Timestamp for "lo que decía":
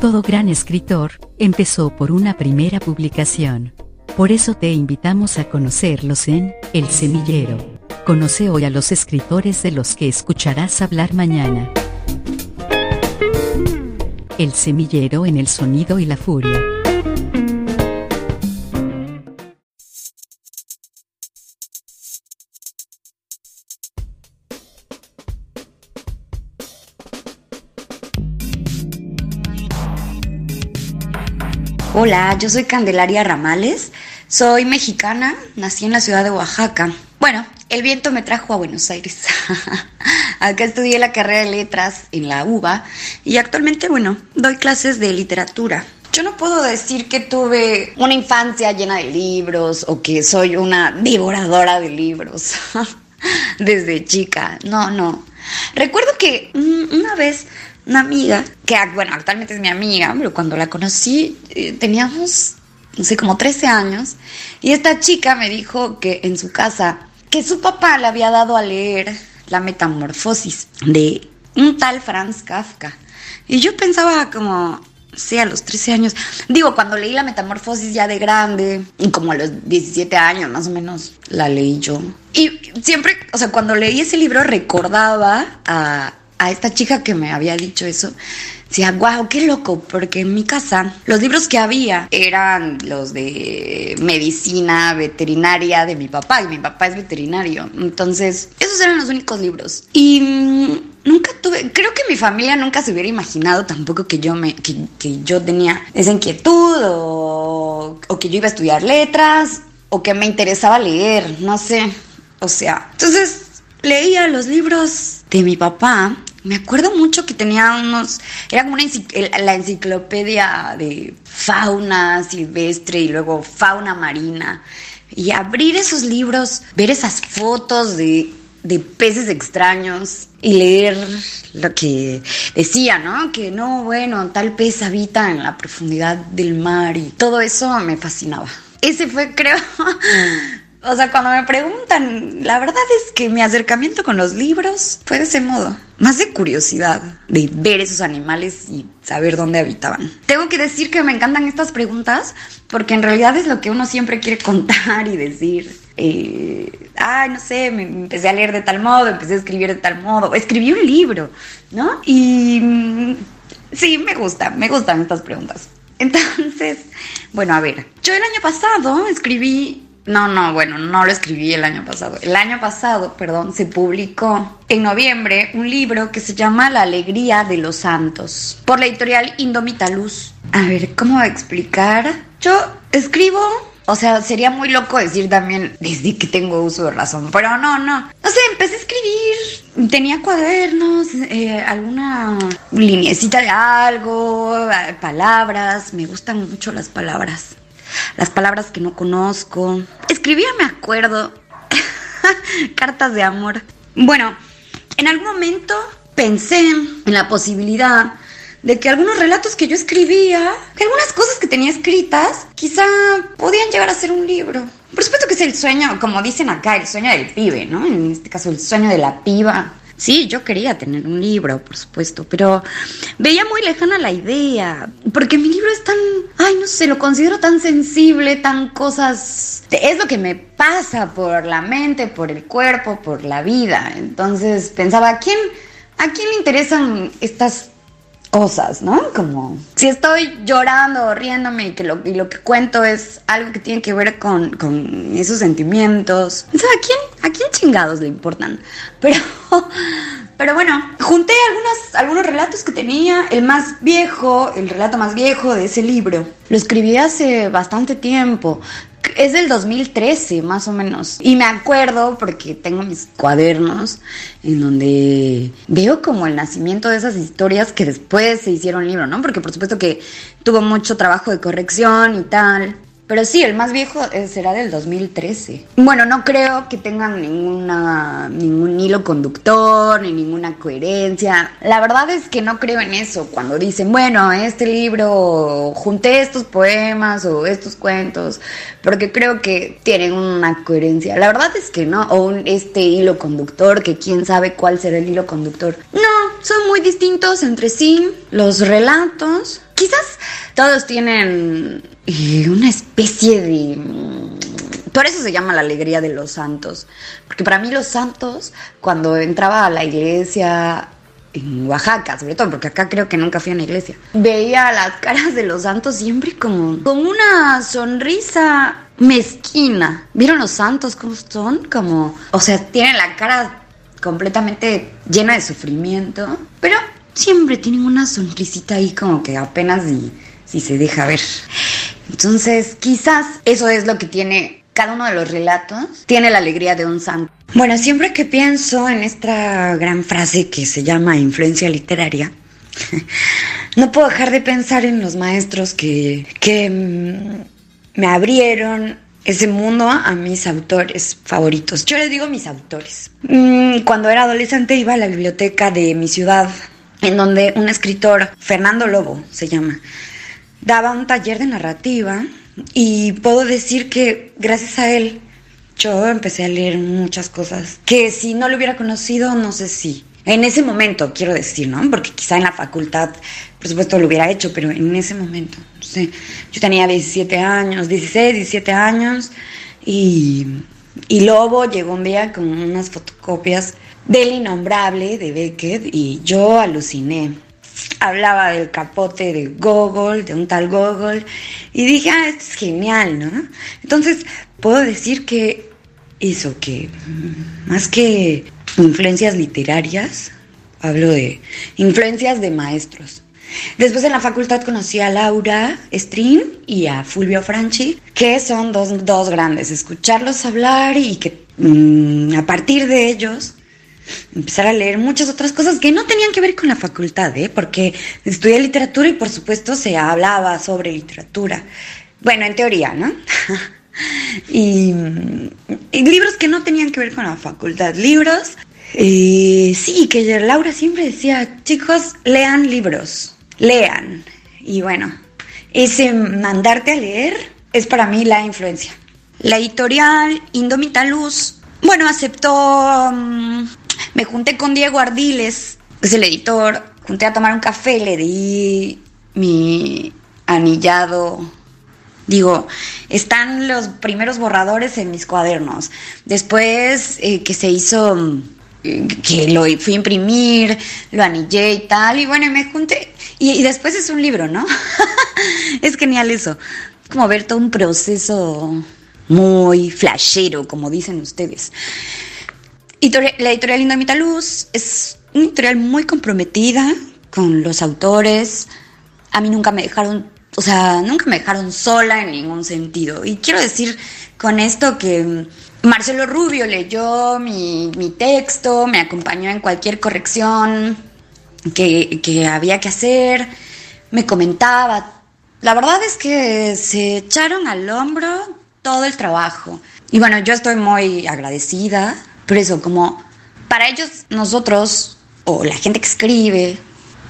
131.54-132.98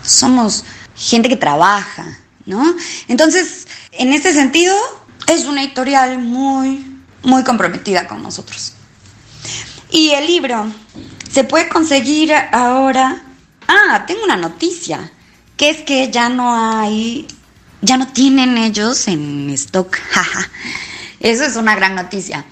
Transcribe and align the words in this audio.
somos 0.03 0.65
gente 0.97 1.29
que 1.29 1.37
trabaja, 1.37 2.19
¿no? 2.47 2.65
Entonces, 3.07 3.69
en 3.93 4.15
este 4.15 4.33
sentido, 4.33 4.75
es 5.27 5.45
una 5.45 5.62
editorial 5.62 6.21
muy, 6.21 7.03
muy 7.23 7.45
comprometida 7.45 8.09
con 8.09 8.23
nosotros. 8.23 8.73
Y 9.91 10.12
el 10.12 10.27
libro 10.27 10.73
se 11.31 11.45
puede 11.45 11.69
conseguir 11.69 12.33
ahora. 12.33 13.23
Ah, 13.69 14.05
tengo 14.07 14.25
una 14.25 14.37
noticia, 14.37 15.12
que 15.59 15.69
es 15.69 15.83
que 15.83 16.11
ya 16.11 16.31
no 16.31 16.55
hay, 16.55 17.29
ya 17.83 17.99
no 17.99 18.09
tienen 18.09 18.57
ellos 18.57 19.07
en 19.07 19.50
stock. 19.50 19.99
Eso 21.21 21.45
es 21.45 21.57
una 21.57 21.77
gran 21.77 21.95
noticia. 21.95 22.47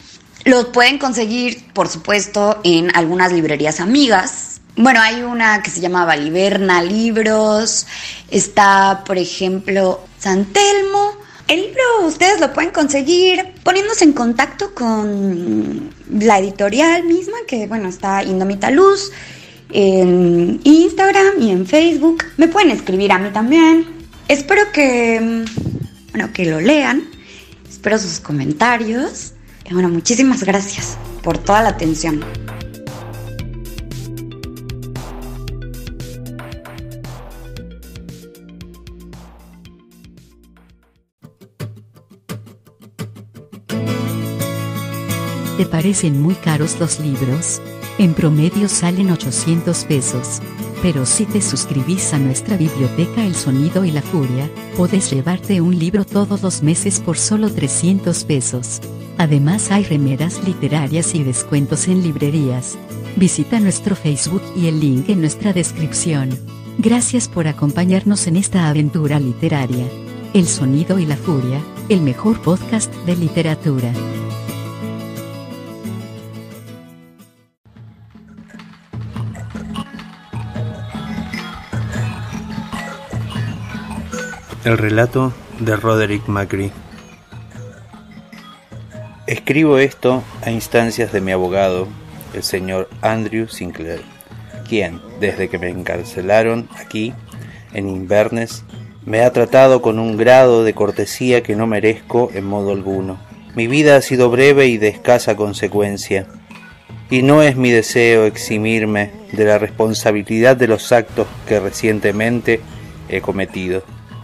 Los 0.48 0.68
pueden 0.68 0.96
conseguir, 0.96 1.62
por 1.74 1.88
supuesto, 1.88 2.58
en 2.64 2.90
algunas 2.96 3.34
librerías 3.34 3.80
amigas. 3.80 4.62
Bueno, 4.76 4.98
hay 4.98 5.20
una 5.20 5.62
que 5.62 5.68
se 5.70 5.80
llama 5.80 6.06
Valiverna 6.06 6.82
Libros. 6.82 7.86
Está, 8.30 9.04
por 9.04 9.18
ejemplo, 9.18 10.00
San 10.18 10.46
Telmo. 10.46 11.18
El 11.48 11.60
libro 11.60 11.82
ustedes 12.06 12.40
lo 12.40 12.54
pueden 12.54 12.70
conseguir 12.70 13.44
poniéndose 13.62 14.04
en 14.04 14.14
contacto 14.14 14.74
con 14.74 15.90
la 16.08 16.38
editorial 16.38 17.04
misma, 17.04 17.36
que 17.46 17.66
bueno, 17.66 17.90
está 17.90 18.22
Indomita 18.24 18.70
Luz, 18.70 19.12
en 19.70 20.62
Instagram 20.64 21.42
y 21.42 21.50
en 21.50 21.66
Facebook. 21.66 22.24
Me 22.38 22.48
pueden 22.48 22.70
escribir 22.70 23.12
a 23.12 23.18
mí 23.18 23.28
también. 23.34 23.86
Espero 24.28 24.72
que, 24.72 25.44
bueno, 26.12 26.32
que 26.32 26.46
lo 26.46 26.58
lean 26.58 27.06
Espero 27.68 27.98
sus 27.98 28.18
comentarios. 28.18 29.34
Bueno, 29.70 29.90
muchísimas 29.90 30.44
gracias 30.44 30.96
por 31.22 31.37
toda 31.37 31.62
la 31.62 31.68
atención. 31.70 32.25
¿Te 45.58 45.66
parecen 45.66 46.22
muy 46.22 46.34
caros 46.37 46.78
los 46.80 47.00
libros? 47.00 47.60
En 47.98 48.14
promedio 48.14 48.68
salen 48.68 49.10
800 49.10 49.84
pesos. 49.84 50.40
Pero 50.80 51.04
si 51.04 51.26
te 51.26 51.42
suscribís 51.42 52.14
a 52.14 52.18
nuestra 52.18 52.56
biblioteca 52.56 53.25
El 53.25 53.34
Sonido 53.34 53.84
y 53.84 53.90
la 53.90 54.00
Furia, 54.00 54.48
podés 54.76 55.10
llevarte 55.10 55.60
un 55.60 55.76
libro 55.76 56.06
todos 56.06 56.40
los 56.42 56.62
meses 56.62 57.00
por 57.00 57.18
solo 57.18 57.52
300 57.52 58.22
pesos. 58.25 58.80
Además 59.18 59.72
hay 59.72 59.82
remeras 59.82 60.44
literarias 60.44 61.16
y 61.16 61.25
descuentos 61.25 61.88
en 61.88 62.04
librerías. 62.04 62.78
Visita 63.16 63.58
nuestro 63.58 63.96
Facebook 63.96 64.42
y 64.54 64.68
el 64.68 64.78
link 64.78 65.08
en 65.08 65.20
nuestra 65.20 65.52
descripción. 65.52 66.30
Gracias 66.78 67.26
por 67.28 67.48
acompañarnos 67.48 68.28
en 68.28 68.37
esta 68.37 68.68
aventura 68.68 69.18
literaria. 69.18 69.87
El 70.34 70.46
Sonido 70.46 71.00
y 71.00 71.06
la 71.06 71.16
Furia, 71.16 71.60
el 71.88 72.02
mejor 72.02 72.40
podcast 72.40 72.94
de 73.06 73.16
literatura. 73.16 73.92
El 84.64 84.78
relato 84.78 85.32
de 85.58 85.75
Roderick 85.75 86.28
Macri. 86.28 86.70
Escribo 89.28 89.76
esto 89.76 90.25
a 90.40 90.50
instancias 90.50 91.12
de 91.12 91.20
mi 91.20 91.32
abogado, 91.32 91.87
el 92.32 92.42
señor 92.42 92.88
Andrew 93.02 93.47
Sinclair, 93.47 94.00
quien, 94.66 95.02
desde 95.20 95.50
que 95.50 95.58
me 95.58 95.68
encarcelaron 95.68 96.66
aquí, 96.78 97.12
en 97.75 97.90
Inverness, 97.90 98.64
me 99.04 99.20
ha 99.20 99.30
tratado 99.35 99.82
con 99.82 99.99
un 99.99 100.16
grado 100.16 100.64
de 100.64 100.73
cortesía 100.73 101.42
que 101.42 101.56
no 101.56 101.66
merezco 101.66 102.30
en 102.32 102.47
modo 102.47 102.73
alguno. 102.73 103.20
Mi 103.54 103.66
vida 103.66 103.97
ha 103.97 104.00
sido 104.00 104.30
breve 104.30 104.68
y 104.68 104.78
de 104.78 104.88
escasa 104.88 105.37
consecuencia, 105.37 106.26
y 107.11 107.20
no 107.20 107.42
es 107.42 107.54
mi 107.54 107.70
deseo 107.70 108.25
eximirme 108.25 109.11
de 109.32 109.44
la 109.44 109.58
responsabilidad 109.58 110.56
de 110.56 110.68
los 110.68 110.90
actos 110.90 111.26
que 111.47 111.61
recientemente 111.61 112.61
he 113.11 113.20
cometido 113.20 113.82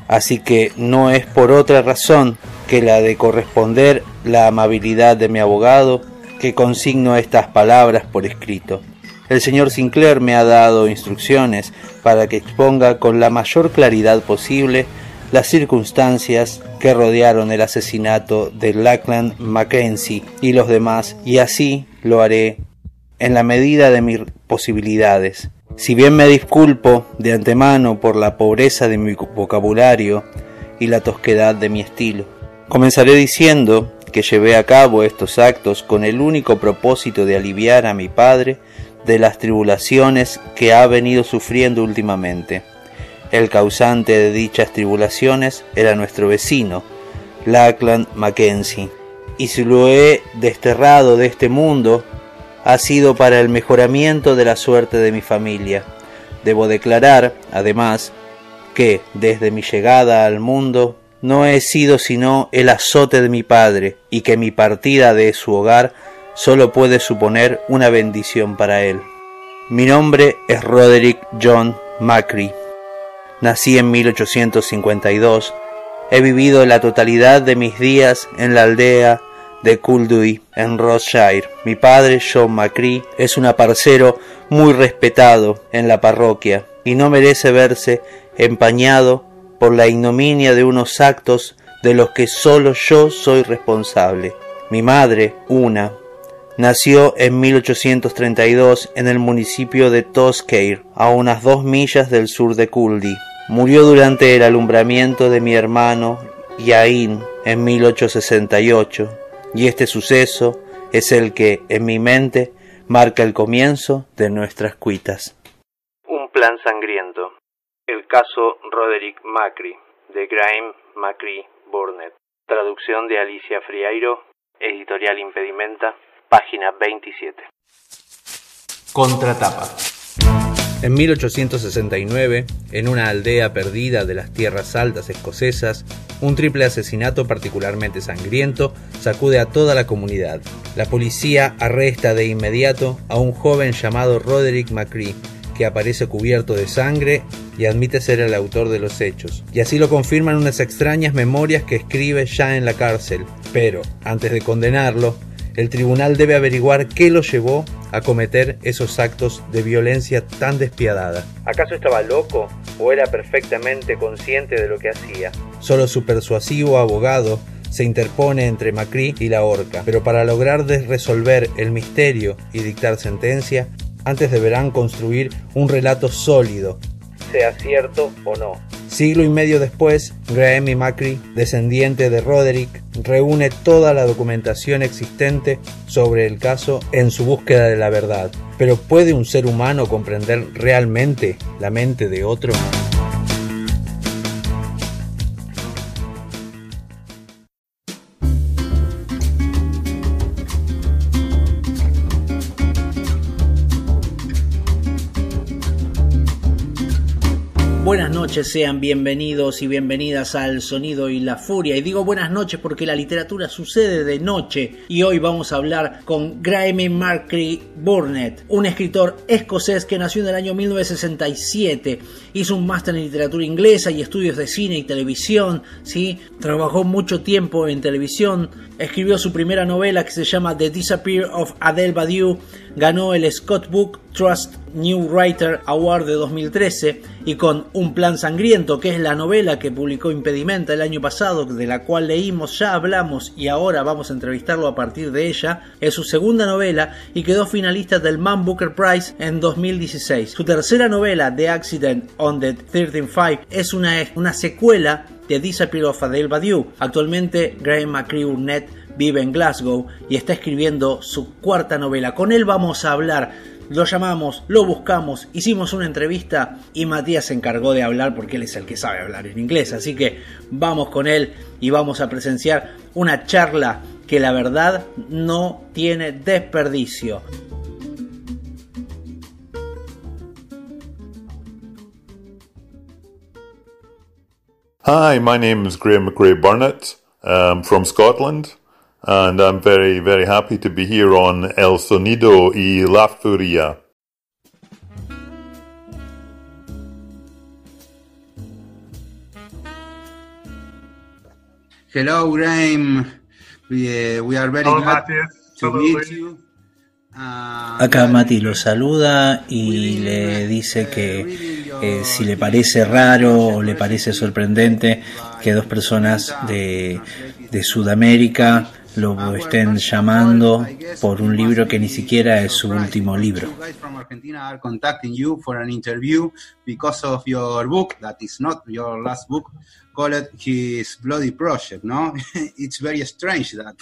así 0.09 0.39
que 0.39 0.73
no 0.77 1.11
es 1.11 1.27
por 1.27 1.51
otra 1.51 1.83
razón 1.83 2.39
que 2.69 2.83
la 2.83 3.01
de 3.01 3.17
corresponder 3.17 4.03
la 4.25 4.47
amabilidad 4.47 5.17
de 5.17 5.29
mi 5.29 5.39
abogado 5.39 6.03
que 6.41 6.55
consigno 6.55 7.17
estas 7.17 7.49
palabras 7.49 8.05
por 8.11 8.27
escrito. 8.27 8.81
El 9.29 9.41
señor 9.41 9.71
Sinclair 9.71 10.21
me 10.21 10.35
ha 10.35 10.45
dado 10.45 10.89
instrucciones 10.89 11.73
para 12.03 12.27
que 12.27 12.37
exponga 12.37 12.99
con 12.99 13.21
la 13.21 13.31
mayor 13.31 13.71
claridad 13.71 14.21
posible 14.21 14.87
las 15.33 15.47
circunstancias 15.47 16.63
que 16.79 16.95
rodearon 16.95 17.51
el 17.51 17.63
asesinato 17.63 18.51
de 18.51 18.75
Lackland 18.75 19.39
Mackenzie 19.39 20.23
y 20.41 20.53
los 20.53 20.69
demás, 20.69 21.17
y 21.25 21.39
así 21.39 21.87
lo 22.03 22.21
haré 22.21 22.59
en 23.19 23.35
la 23.35 23.43
medida 23.43 23.91
de 23.91 24.03
mis 24.03 24.21
posibilidades. 24.47 25.49
Si 25.77 25.97
bien 25.97 26.15
me 26.15 26.27
disculpo 26.29 27.05
de 27.19 27.33
antemano 27.33 27.99
por 27.99 28.15
la 28.15 28.37
pobreza 28.37 28.89
de 28.89 28.97
mi 28.97 29.15
vocabulario 29.15 30.23
y 30.79 30.87
la 30.87 31.01
tosquedad 31.01 31.57
de 31.57 31.69
mi 31.69 31.81
estilo, 31.81 32.27
comenzaré 32.69 33.15
diciendo 33.15 33.93
que 34.13 34.23
llevé 34.23 34.55
a 34.55 34.65
cabo 34.65 35.03
estos 35.03 35.41
actos 35.41 35.83
con 35.83 36.05
el 36.05 36.21
único 36.21 36.59
propósito 36.59 37.27
de 37.27 37.37
aliviar 37.37 37.87
a 37.87 37.95
mi 37.95 38.09
padre 38.09 38.59
de 39.05 39.19
las 39.19 39.39
tribulaciones 39.39 40.41
que 40.55 40.73
ha 40.73 40.87
venido 40.87 41.25
sufriendo 41.25 41.83
últimamente. 41.83 42.63
El 43.33 43.51
causante 43.51 44.13
de 44.13 44.31
dichas 44.31 44.73
tribulaciones 44.73 45.65
era 45.75 45.97
nuestro 45.97 46.29
vecino, 46.29 46.85
Lackland 47.47 48.07
Mackenzie, 48.15 48.91
y 49.39 49.49
si 49.49 49.65
lo 49.65 49.89
he 49.89 50.23
desterrado 50.35 51.17
de 51.17 51.27
este 51.27 51.49
mundo 51.49 52.05
ha 52.65 52.79
sido 52.79 53.15
para 53.15 53.41
el 53.41 53.49
mejoramiento 53.49 54.37
de 54.37 54.47
la 54.47 54.57
suerte 54.57 54.97
de 54.97 55.13
mi 55.13 55.21
familia. 55.21 55.85
Debo 56.45 56.67
declarar, 56.67 57.35
además, 57.53 58.13
que 58.75 59.03
desde 59.13 59.51
mi 59.51 59.63
llegada 59.63 60.27
al 60.27 60.41
mundo 60.41 60.97
no 61.21 61.47
he 61.47 61.61
sido 61.61 61.99
sino 61.99 62.49
el 62.53 62.69
azote 62.69 63.23
de 63.23 63.29
mi 63.29 63.43
padre 63.43 63.97
y 64.11 64.23
que 64.23 64.37
mi 64.37 64.51
partida 64.51 65.15
de 65.15 65.33
su 65.33 65.55
hogar 65.55 65.93
solo 66.35 66.73
puede 66.73 67.01
suponer 67.01 67.61
una 67.69 67.91
bendición 67.91 68.57
para 68.57 68.83
él. 68.83 69.01
Mi 69.71 69.87
nombre 69.87 70.37
es 70.49 70.63
Roderick 70.63 71.19
John 71.41 71.77
Macri. 72.01 72.51
Nací 73.41 73.79
en 73.79 73.91
1852. 73.91 75.55
He 76.11 76.21
vivido 76.21 76.67
la 76.67 76.81
totalidad 76.81 77.43
de 77.43 77.57
mis 77.57 77.79
días 77.79 78.29
en 78.37 78.55
la 78.55 78.65
aldea 78.65 79.21
de 79.65 79.81
Culduy, 79.81 80.43
en 80.55 80.79
Rothshire. 80.79 81.49
Mi 81.65 81.75
padre, 81.75 82.21
John 82.21 82.53
Macri, 82.53 83.03
es 83.19 83.39
un 83.39 83.47
aparcero 83.47 84.19
muy 84.51 84.75
respetado 84.75 85.65
en 85.73 85.89
la 85.89 86.01
parroquia 86.03 86.67
y 86.85 86.95
no 86.95 87.09
merece 87.09 87.51
verse 87.51 88.03
empañado 88.37 89.25
por 89.59 89.75
la 89.75 89.89
ignominia 89.89 90.55
de 90.55 90.65
unos 90.65 91.01
actos 91.01 91.57
de 91.83 91.95
los 91.95 92.11
que 92.11 92.27
solo 92.27 92.75
yo 92.75 93.11
soy 93.11 93.43
responsable. 93.43 94.35
Mi 94.71 94.83
madre, 94.83 95.35
una, 95.49 95.93
nació 96.59 97.15
en 97.17 97.41
1832 97.41 98.91
en 98.95 99.09
el 99.09 99.19
municipio 99.19 99.91
de 99.91 100.03
Toscare, 100.03 100.83
a 100.95 101.09
unas 101.09 101.43
dos 101.43 101.65
millas 101.65 102.11
del 102.11 102.29
sur 102.29 102.55
de 102.55 102.69
Culdi. 102.69 103.17
Murió 103.49 103.85
durante 103.85 104.37
el 104.37 104.43
alumbramiento 104.43 105.31
de 105.31 105.41
mi 105.41 105.55
hermano 105.55 106.19
Yain 106.59 107.21
en 107.47 107.65
1868 107.65 109.24
y 109.55 109.69
este 109.69 109.87
suceso 109.87 110.61
es 110.93 111.13
el 111.13 111.33
que, 111.33 111.61
en 111.69 111.85
mi 111.85 111.99
mente, 111.99 112.53
marca 112.89 113.23
el 113.23 113.33
comienzo 113.33 114.07
de 114.17 114.31
nuestras 114.31 114.75
cuitas. 114.77 115.39
Un 116.07 116.29
plan 116.31 116.59
sangriento. 116.65 117.33
El 117.87 118.07
caso 118.07 118.59
Roderick 118.71 119.21
Macri, 119.25 119.75
de 120.09 120.27
Graham 120.27 120.75
Macri 120.97 121.45
Burnett. 121.71 122.15
Traducción 122.47 123.09
de 123.09 123.19
Alicia 123.19 123.61
Friairo, 123.67 124.25
editorial 124.59 125.19
Impedimenta, 125.19 125.95
página 126.29 126.73
27. 126.73 127.45
Contratapa. 128.93 130.44
En 130.85 130.93
1869, 130.93 132.45
en 132.73 132.89
una 132.89 133.09
aldea 133.09 133.55
perdida 133.55 134.05
de 134.05 134.13
las 134.13 134.31
tierras 134.31 134.77
altas 134.77 135.09
escocesas, 135.09 135.87
un 136.21 136.37
triple 136.37 136.67
asesinato 136.67 137.27
particularmente 137.27 138.03
sangriento 138.03 138.75
sacude 139.01 139.39
a 139.39 139.47
toda 139.47 139.75
la 139.75 139.87
comunidad. 139.87 140.43
La 140.77 140.85
policía 140.85 141.57
arresta 141.59 142.13
de 142.13 142.27
inmediato 142.27 143.01
a 143.09 143.19
un 143.19 143.33
joven 143.33 143.73
llamado 143.73 144.19
Roderick 144.19 144.73
McCree, 144.73 145.15
que 145.57 145.65
aparece 145.65 146.07
cubierto 146.07 146.53
de 146.53 146.69
sangre 146.69 147.23
y 147.57 147.65
admite 147.65 148.03
ser 148.03 148.21
el 148.21 148.35
autor 148.35 148.69
de 148.69 148.81
los 148.81 149.01
hechos. 149.01 149.43
Y 149.55 149.61
así 149.61 149.79
lo 149.79 149.89
confirman 149.89 150.37
unas 150.37 150.61
extrañas 150.61 151.15
memorias 151.15 151.63
que 151.63 151.77
escribe 151.77 152.27
ya 152.27 152.59
en 152.59 152.67
la 152.67 152.75
cárcel. 152.75 153.25
Pero, 153.55 153.81
antes 154.05 154.31
de 154.33 154.43
condenarlo, 154.43 155.17
el 155.57 155.69
tribunal 155.69 156.17
debe 156.17 156.35
averiguar 156.35 156.89
qué 156.89 157.11
lo 157.11 157.23
llevó 157.23 157.65
a 157.93 158.01
cometer 158.01 158.59
esos 158.63 158.99
actos 158.99 159.43
de 159.53 159.63
violencia 159.63 160.27
tan 160.27 160.59
despiadada. 160.59 161.25
¿Acaso 161.45 161.75
estaba 161.75 162.03
loco 162.03 162.49
o 162.79 162.93
era 162.93 163.07
perfectamente 163.07 163.97
consciente 163.97 164.61
de 164.61 164.69
lo 164.69 164.79
que 164.79 164.91
hacía? 164.91 165.31
Solo 165.61 165.87
su 165.87 166.05
persuasivo 166.05 166.79
abogado 166.79 167.39
se 167.71 167.85
interpone 167.85 168.47
entre 168.47 168.73
Macri 168.73 169.15
y 169.19 169.29
la 169.29 169.43
horca, 169.43 169.83
pero 169.85 170.03
para 170.03 170.25
lograr 170.25 170.67
resolver 170.67 171.51
el 171.57 171.71
misterio 171.71 172.37
y 172.53 172.61
dictar 172.61 172.99
sentencia, 172.99 173.69
antes 174.05 174.31
deberán 174.31 174.71
construir 174.71 175.31
un 175.55 175.69
relato 175.69 176.09
sólido, 176.09 176.79
sea 177.35 177.53
cierto 177.59 178.13
o 178.25 178.37
no. 178.37 178.53
Siglo 178.89 179.25
y 179.25 179.29
medio 179.29 179.59
después, 179.59 180.15
Graham 180.33 180.69
y 180.69 180.77
Macri, 180.77 181.21
descendiente 181.35 182.09
de 182.09 182.21
Roderick, 182.21 182.81
reúne 183.03 183.51
toda 183.51 183.93
la 183.93 184.07
documentación 184.07 184.83
existente 184.83 185.59
sobre 185.89 186.27
el 186.27 186.39
caso 186.39 186.79
en 186.93 187.11
su 187.11 187.25
búsqueda 187.25 187.67
de 187.67 187.77
la 187.77 187.91
verdad. 187.91 188.31
Pero 188.57 188.77
¿puede 188.77 189.15
un 189.15 189.25
ser 189.25 189.47
humano 189.47 189.89
comprender 189.89 190.47
realmente 190.55 191.37
la 191.59 191.71
mente 191.71 192.09
de 192.09 192.23
otro? 192.23 192.53
Sean 208.43 208.81
bienvenidos 208.81 209.63
y 209.63 209.69
bienvenidas 209.69 210.35
al 210.35 210.61
Sonido 210.61 211.09
y 211.09 211.21
la 211.21 211.37
Furia. 211.37 211.77
Y 211.77 211.83
digo 211.83 212.05
buenas 212.05 212.33
noches 212.33 212.59
porque 212.59 212.87
la 212.87 212.97
literatura 212.97 213.49
sucede 213.49 214.03
de 214.03 214.19
noche. 214.19 214.79
Y 214.89 215.05
hoy 215.05 215.21
vamos 215.21 215.53
a 215.53 215.57
hablar 215.57 216.01
con 216.05 216.43
Graeme 216.43 216.89
Markley 216.89 217.63
Burnett, 217.77 218.45
un 218.49 218.67
escritor 218.67 219.19
escocés 219.29 219.85
que 219.85 219.99
nació 219.99 220.23
en 220.23 220.31
el 220.31 220.35
año 220.35 220.55
1967. 220.55 222.01
Hizo 222.33 222.57
un 222.57 222.67
máster 222.67 222.97
en 222.97 223.03
literatura 223.03 223.45
inglesa 223.45 223.93
y 223.93 224.01
estudios 224.01 224.37
de 224.37 224.49
cine 224.49 224.79
y 224.79 224.83
televisión. 224.83 225.63
¿sí? 225.85 226.19
Trabajó 226.41 226.83
mucho 226.83 227.21
tiempo 227.21 227.69
en 227.69 227.81
televisión. 227.81 228.51
Escribió 228.79 229.19
su 229.19 229.33
primera 229.33 229.65
novela 229.65 230.05
que 230.05 230.11
se 230.11 230.25
llama 230.25 230.57
The 230.57 230.71
Disappear 230.71 231.31
of 231.33 231.53
Adele 231.61 231.93
Badiou. 231.93 232.39
Ganó 232.77 233.15
el 233.15 233.31
Scott 233.31 233.71
Book 233.71 234.01
Trust 234.13 234.57
New 234.75 235.09
Writer 235.09 235.61
Award 235.67 236.07
de 236.07 236.15
2013 236.15 237.03
y 237.25 237.37
con 237.37 237.67
Un 237.73 237.95
plan 237.95 238.19
sangriento, 238.19 238.81
que 238.81 238.91
es 238.91 239.01
la 239.01 239.15
novela 239.15 239.59
que 239.59 239.71
publicó 239.71 240.11
Impedimenta 240.11 240.75
el 240.75 240.83
año 240.83 241.01
pasado, 241.01 241.45
de 241.45 241.67
la 241.67 241.85
cual 241.85 242.09
leímos, 242.09 242.59
ya 242.59 242.75
hablamos 242.75 243.33
y 243.37 243.47
ahora 243.49 243.85
vamos 243.85 244.11
a 244.11 244.15
entrevistarlo 244.15 244.67
a 244.67 244.75
partir 244.75 245.13
de 245.13 245.29
ella, 245.29 245.63
es 245.81 245.95
su 245.95 246.03
segunda 246.03 246.47
novela 246.47 246.95
y 247.15 247.23
quedó 247.23 247.47
finalista 247.47 248.01
del 248.01 248.19
Man 248.19 248.45
Booker 248.45 248.75
Prize 248.75 249.15
en 249.21 249.39
2016. 249.39 250.33
Su 250.33 250.45
tercera 250.45 250.89
novela, 250.89 251.35
The 251.35 251.49
Accident 251.49 252.11
on 252.17 252.41
the 252.41 252.55
135, 252.55 253.43
es 253.51 253.73
una, 253.73 254.33
secuela 254.33 255.07
de 255.29 255.39
Disappear 255.39 255.85
of 255.87 256.03
Adele 256.03 256.27
Badiou. 256.27 256.67
Actualmente 256.81 257.57
Graham 257.61 257.91
McCree 257.91 258.25
Burnett 258.25 258.69
vive 258.97 259.23
en 259.23 259.33
Glasgow 259.33 259.87
y 260.09 260.17
está 260.17 260.33
escribiendo 260.33 261.03
su 261.03 261.35
cuarta 261.35 261.79
novela. 261.79 262.15
Con 262.15 262.33
él 262.33 262.45
vamos 262.45 262.85
a 262.85 262.93
hablar 262.93 263.33
lo 263.71 263.85
llamamos, 263.85 264.45
lo 264.49 264.67
buscamos, 264.67 265.29
hicimos 265.33 265.73
una 265.73 265.87
entrevista 265.87 266.59
y 266.75 266.85
Matías 266.85 267.27
se 267.27 267.35
encargó 267.35 267.73
de 267.73 267.83
hablar 267.83 268.15
porque 268.15 268.37
él 268.37 268.43
es 268.43 268.57
el 268.57 268.67
que 268.67 268.77
sabe 268.77 269.01
hablar 269.01 269.27
en 269.27 269.39
inglés. 269.39 269.73
Así 269.73 269.95
que 269.95 270.21
vamos 270.51 270.91
con 270.91 271.07
él 271.07 271.33
y 271.61 271.71
vamos 271.71 272.01
a 272.01 272.09
presenciar 272.11 272.75
una 272.93 273.25
charla 273.25 273.81
que 274.07 274.21
la 274.21 274.33
verdad 274.33 274.85
no 275.09 275.63
tiene 275.73 276.13
desperdicio. 276.13 277.23
Hi, 284.87 285.19
my 285.19 285.39
name 285.39 285.67
is 285.67 285.79
Graham 285.79 286.11
McRae 286.11 286.39
Burnett. 286.39 286.97
I'm 287.23 287.63
from 287.63 287.87
Scotland. 287.87 288.53
And 289.07 289.41
I'm 289.41 289.61
very, 289.61 290.01
very 290.01 290.25
happy 290.25 290.59
to 290.59 290.71
be 290.71 290.87
here 290.87 291.15
on 291.15 291.53
El 291.57 291.79
Sonido 291.79 292.53
y 292.55 292.85
La 292.87 293.09
Furia. 293.09 293.79
Hello, 301.93 302.31
Graham. 302.33 303.07
We, 303.71 304.19
uh, 304.19 304.25
we 304.25 304.37
are 304.37 304.51
very 304.51 304.65
Hello, 304.65 304.81
glad 304.81 305.05
to 305.59 305.73
meet 305.73 306.11
you. 306.11 306.39
Uh, 307.17 307.79
Acá 307.79 308.09
Mati 308.09 308.41
lo 308.41 308.57
saluda 308.57 309.45
y 309.49 310.01
le 310.01 310.49
dice 310.49 310.89
que 310.89 311.69
eh, 311.81 312.01
si 312.03 312.25
le 312.25 312.37
parece 312.37 312.85
raro 312.85 313.39
o 313.39 313.63
le 313.63 313.77
parece 313.77 314.13
sorprendente 314.13 315.01
que 315.41 315.53
dos 315.53 315.67
personas 315.67 316.35
de, 316.49 317.01
de 317.53 317.63
Sudamérica 317.63 318.69
lo 318.97 319.35
estén 319.35 319.77
llamando 319.77 320.67
por 321.01 321.21
un 321.21 321.37
libro 321.37 321.67
que 321.67 321.79
ni 321.79 321.89
siquiera 321.89 322.41
es 322.43 322.53
su 322.53 322.71
último 322.71 323.17
libro. 323.17 323.49
You 323.49 323.57
guys 323.59 323.77
from 323.77 323.97
Argentina 323.97 324.49
are 324.49 324.61
contacting 324.61 325.15
you 325.15 325.41
for 325.43 325.57
an 325.57 325.71
interview 325.71 326.31
because 326.65 327.05
of 327.07 327.23
your 327.27 327.67
book 327.69 327.97
that 328.01 328.17
is 328.21 328.41
not 328.41 328.63
your 328.67 329.03
last 329.03 329.29
book 329.29 329.51
called 329.95 330.29
His 330.39 330.99
Bloody 331.03 331.31
Project, 331.33 331.85
no? 331.85 332.13
it's 332.59 332.81
very 332.81 333.05
strange 333.05 333.53
that. 333.53 333.77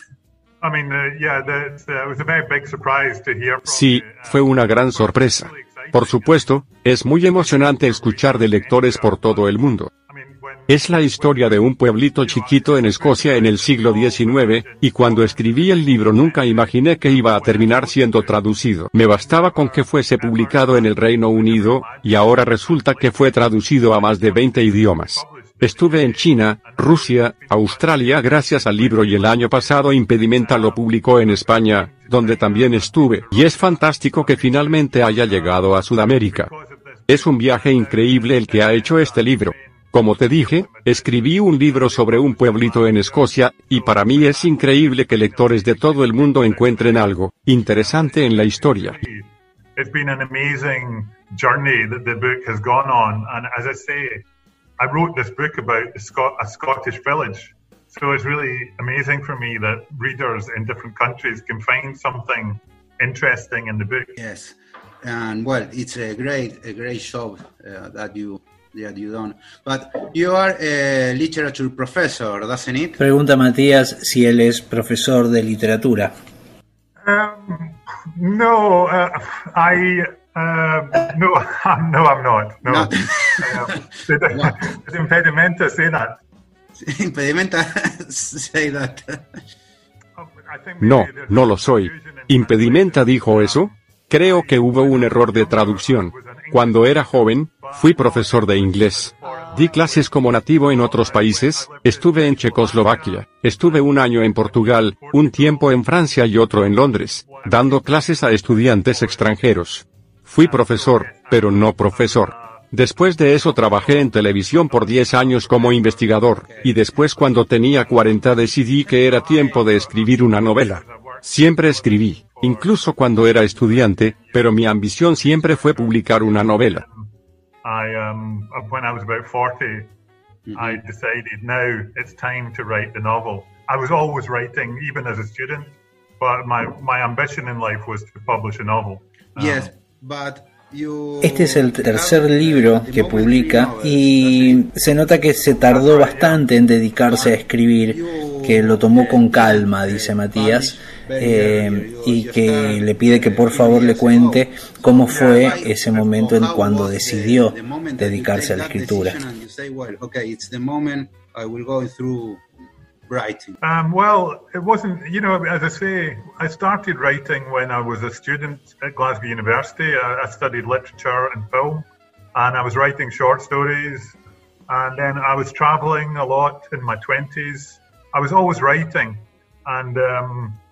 I 0.62 0.70
mean, 0.70 0.90
yeah, 1.18 1.42
that's, 1.44 1.84
it 1.88 2.08
was 2.08 2.20
a 2.20 2.24
very 2.24 2.46
big 2.48 2.68
surprise 2.68 3.20
to 3.22 3.32
hear 3.34 3.58
from 3.58 3.66
Sí, 3.66 4.02
fue 4.22 4.40
una 4.40 4.66
gran 4.66 4.92
sorpresa. 4.92 5.50
Por 5.90 6.06
supuesto, 6.06 6.64
es 6.84 7.04
muy 7.04 7.26
emocionante 7.26 7.88
escuchar 7.88 8.38
de 8.38 8.48
lectores 8.48 8.96
por 8.98 9.16
todo 9.16 9.48
el 9.48 9.58
mundo. 9.58 9.92
Es 10.68 10.88
la 10.88 11.00
historia 11.00 11.48
de 11.48 11.58
un 11.58 11.74
pueblito 11.74 12.24
chiquito 12.24 12.78
en 12.78 12.86
Escocia 12.86 13.36
en 13.36 13.46
el 13.46 13.58
siglo 13.58 13.92
XIX, 13.92 14.64
y 14.80 14.92
cuando 14.92 15.24
escribí 15.24 15.72
el 15.72 15.84
libro 15.84 16.12
nunca 16.12 16.46
imaginé 16.46 16.98
que 16.98 17.10
iba 17.10 17.34
a 17.34 17.40
terminar 17.40 17.88
siendo 17.88 18.22
traducido. 18.22 18.88
Me 18.92 19.06
bastaba 19.06 19.50
con 19.50 19.68
que 19.68 19.82
fuese 19.82 20.18
publicado 20.18 20.76
en 20.76 20.86
el 20.86 20.94
Reino 20.94 21.28
Unido, 21.28 21.82
y 22.04 22.14
ahora 22.14 22.44
resulta 22.44 22.94
que 22.94 23.10
fue 23.10 23.32
traducido 23.32 23.92
a 23.92 24.00
más 24.00 24.20
de 24.20 24.30
20 24.30 24.62
idiomas. 24.62 25.26
Estuve 25.58 26.02
en 26.02 26.12
China, 26.12 26.60
Rusia, 26.76 27.36
Australia 27.48 28.20
gracias 28.20 28.66
al 28.66 28.76
libro 28.76 29.04
y 29.04 29.14
el 29.14 29.24
año 29.24 29.48
pasado 29.48 29.92
Impedimenta 29.92 30.58
lo 30.58 30.74
publicó 30.74 31.20
en 31.20 31.30
España, 31.30 31.94
donde 32.08 32.36
también 32.36 32.74
estuve, 32.74 33.24
y 33.30 33.42
es 33.42 33.56
fantástico 33.56 34.24
que 34.24 34.36
finalmente 34.36 35.02
haya 35.02 35.24
llegado 35.24 35.76
a 35.76 35.82
Sudamérica. 35.82 36.48
Es 37.06 37.26
un 37.26 37.38
viaje 37.38 37.72
increíble 37.72 38.36
el 38.36 38.46
que 38.46 38.62
ha 38.62 38.72
hecho 38.72 38.98
este 38.98 39.22
libro. 39.22 39.52
Como 39.92 40.16
te 40.16 40.28
dije, 40.28 40.66
escribí 40.84 41.38
un 41.38 41.58
libro 41.58 41.88
sobre 41.88 42.18
un 42.18 42.34
pueblito 42.34 42.88
en 42.88 42.96
Escocia, 42.96 43.52
y 43.68 43.82
para 43.82 44.04
mí 44.04 44.24
es 44.24 44.44
increíble 44.44 45.06
que 45.06 45.18
lectores 45.18 45.64
de 45.64 45.74
todo 45.74 46.02
el 46.04 46.14
mundo 46.14 46.42
encuentren 46.44 46.96
algo 46.96 47.34
interesante 47.44 48.24
en 48.24 48.36
la 48.36 48.44
historia. 48.44 48.98
it's 49.76 49.90
been 49.90 50.08
an 50.08 50.20
amazing 50.20 51.08
journey 51.34 51.86
that 51.86 52.04
the 52.04 52.14
book 52.14 52.44
has 52.46 52.60
gone 52.60 52.90
on. 52.90 53.26
And 53.32 53.46
as 53.58 53.66
I 53.66 53.72
say, 53.72 54.22
I 54.80 54.86
wrote 54.86 55.16
this 55.16 55.30
book 55.30 55.58
about 55.58 55.88
a 55.94 56.46
Scottish 56.46 56.98
village. 57.04 57.54
So 57.88 58.12
it's 58.12 58.24
really 58.24 58.70
amazing 58.80 59.22
for 59.22 59.36
me 59.38 59.58
that 59.58 59.86
readers 59.98 60.48
in 60.56 60.64
different 60.64 60.98
countries 60.98 61.42
can 61.42 61.60
find 61.60 61.98
something 61.98 62.58
interesting 63.00 63.66
in 63.66 63.78
the 63.78 63.84
book. 63.84 64.08
Yes, 64.16 64.54
and 65.04 65.44
well, 65.44 65.68
it's 65.72 65.96
a 65.96 66.14
great, 66.14 66.64
a 66.64 66.72
great 66.72 67.00
job 67.00 67.40
uh, 67.66 67.88
that 67.90 68.16
you 68.16 68.40
that 68.74 68.96
you 68.96 69.12
done. 69.12 69.34
But 69.64 69.92
you 70.14 70.34
are 70.34 70.56
a 70.60 71.14
literature 71.14 71.70
professor, 71.70 72.40
doesn't 72.40 72.76
it? 72.76 72.96
Pregunta 72.96 73.36
Matías 73.36 73.96
si 74.02 74.26
él 74.26 74.40
es 74.40 74.60
profesor 74.60 75.28
de 75.28 75.42
literatura. 75.42 76.12
Um, 77.06 77.74
no, 78.16 78.84
uh, 78.84 79.10
I 79.54 80.02
uh, 80.34 81.12
no, 81.16 81.34
I'm, 81.64 81.90
no, 81.90 82.04
I'm 82.04 82.22
not. 82.22 82.62
No, 82.62 82.72
No. 82.72 82.80
Um, 82.82 82.88
did 84.06 84.94
impedimenta 84.94 85.68
say 85.68 85.90
that? 85.90 86.18
Impedimenta 86.98 87.64
say 88.10 88.70
that. 88.70 89.02
No, 90.80 91.06
no 91.28 91.46
lo 91.46 91.56
soy. 91.56 91.90
¿Impedimenta 92.28 93.04
dijo 93.04 93.42
eso? 93.42 93.70
Creo 94.08 94.42
que 94.42 94.58
hubo 94.58 94.82
un 94.82 95.04
error 95.04 95.32
de 95.32 95.46
traducción. 95.46 96.12
Cuando 96.52 96.84
era 96.84 97.02
joven, 97.02 97.50
fui 97.72 97.94
profesor 97.94 98.44
de 98.44 98.58
inglés. 98.58 99.16
Di 99.56 99.70
clases 99.70 100.10
como 100.10 100.30
nativo 100.30 100.70
en 100.70 100.82
otros 100.82 101.10
países, 101.10 101.70
estuve 101.82 102.26
en 102.26 102.36
Checoslovaquia, 102.36 103.26
estuve 103.42 103.80
un 103.80 103.98
año 103.98 104.22
en 104.22 104.34
Portugal, 104.34 104.98
un 105.14 105.30
tiempo 105.30 105.72
en 105.72 105.82
Francia 105.82 106.26
y 106.26 106.36
otro 106.36 106.66
en 106.66 106.76
Londres, 106.76 107.26
dando 107.46 107.80
clases 107.80 108.22
a 108.22 108.32
estudiantes 108.32 109.02
extranjeros. 109.02 109.86
Fui 110.24 110.46
profesor, 110.46 111.06
pero 111.30 111.50
no 111.50 111.72
profesor. 111.72 112.34
Después 112.70 113.16
de 113.16 113.34
eso 113.34 113.54
trabajé 113.54 114.00
en 114.00 114.10
televisión 114.10 114.68
por 114.68 114.84
10 114.84 115.14
años 115.14 115.48
como 115.48 115.72
investigador, 115.72 116.48
y 116.64 116.74
después 116.74 117.14
cuando 117.14 117.46
tenía 117.46 117.86
40 117.86 118.34
decidí 118.34 118.84
que 118.84 119.06
era 119.06 119.22
tiempo 119.22 119.64
de 119.64 119.76
escribir 119.76 120.22
una 120.22 120.42
novela. 120.42 120.84
Siempre 121.22 121.70
escribí, 121.70 122.26
incluso 122.42 122.94
cuando 122.94 123.26
era 123.26 123.42
estudiante, 123.42 124.16
pero 124.32 124.52
mi 124.52 124.66
ambición 124.66 125.16
siempre 125.16 125.56
fue 125.56 125.74
publicar 125.74 126.22
una 126.22 126.44
novela. 126.44 126.86
I 127.64 127.94
um 127.94 128.48
when 128.70 128.84
I 128.84 128.92
was 128.92 129.02
about 129.02 129.26
40, 129.26 129.86
I 130.58 130.76
decided 130.84 131.42
now 131.42 131.86
it's 131.96 132.14
time 132.14 132.52
to 132.56 132.64
write 132.64 132.92
the 132.92 133.00
novel. 133.00 133.44
I 133.68 133.76
was 133.76 133.90
always 133.90 134.28
writing, 134.28 134.76
even 134.90 135.06
as 135.06 135.18
a 135.18 135.24
student, 135.24 135.66
but 136.18 136.44
my 136.46 136.66
my 136.80 137.02
ambition 137.02 137.48
in 137.48 137.60
life 137.60 137.86
was 137.86 138.02
to 138.02 138.20
publish 138.26 138.58
a 138.58 138.64
novel. 138.64 139.00
Yes, 139.40 139.70
but 140.00 140.44
you. 140.72 141.20
Este 141.22 141.44
es 141.44 141.56
el 141.56 141.72
tercer 141.72 142.28
libro 142.28 142.82
que 142.92 143.04
publica 143.04 143.74
y 143.84 144.66
se 144.74 144.94
nota 144.94 145.20
que 145.20 145.34
se 145.34 145.54
tardó 145.54 145.98
bastante 145.98 146.56
en 146.56 146.66
dedicarse 146.66 147.30
a 147.30 147.34
escribir, 147.34 148.04
que 148.42 148.62
lo 148.62 148.78
tomó 148.78 149.08
con 149.08 149.28
calma, 149.28 149.86
dice 149.86 150.14
Matías, 150.14 150.78
eh, 151.08 151.94
y 152.06 152.24
que 152.24 152.80
le 152.80 152.94
pide 152.94 153.20
que 153.20 153.30
por 153.30 153.50
favor 153.50 153.82
le 153.82 153.94
cuente 153.94 154.52
cómo 154.80 155.06
fue 155.06 155.70
ese 155.70 155.90
momento 155.90 156.36
en 156.36 156.46
cuando 156.46 156.88
decidió 156.88 157.54
dedicarse 157.94 158.54
a 158.54 158.56
la 158.56 158.64
escritura. 158.64 159.12
Um, 163.60 163.92
well, 163.92 164.40
it 164.54 164.62
wasn't, 164.62 165.04
you 165.10 165.20
know, 165.20 165.44
as 165.44 165.62
I 165.62 165.68
say, 165.68 166.16
I 166.38 166.48
started 166.48 166.96
writing 166.96 167.42
when 167.52 167.70
I 167.70 167.78
was 167.78 168.02
a 168.02 168.10
student 168.10 168.58
at 168.82 168.94
Glasgow 168.94 169.26
University. 169.26 169.92
I, 169.94 170.24
I 170.24 170.30
studied 170.30 170.64
literature 170.64 171.28
and 171.34 171.44
film. 171.50 171.84
and 172.34 172.56
I 172.56 172.62
was 172.62 172.76
writing 172.76 173.10
short 173.10 173.42
stories. 173.42 174.16
And 174.68 174.98
then 174.98 175.18
I 175.18 175.34
was 175.34 175.52
traveling 175.52 176.16
a 176.16 176.24
lot 176.24 176.66
in 176.72 176.82
my 176.82 176.96
20s. 176.96 177.78
Um. 179.64 180.62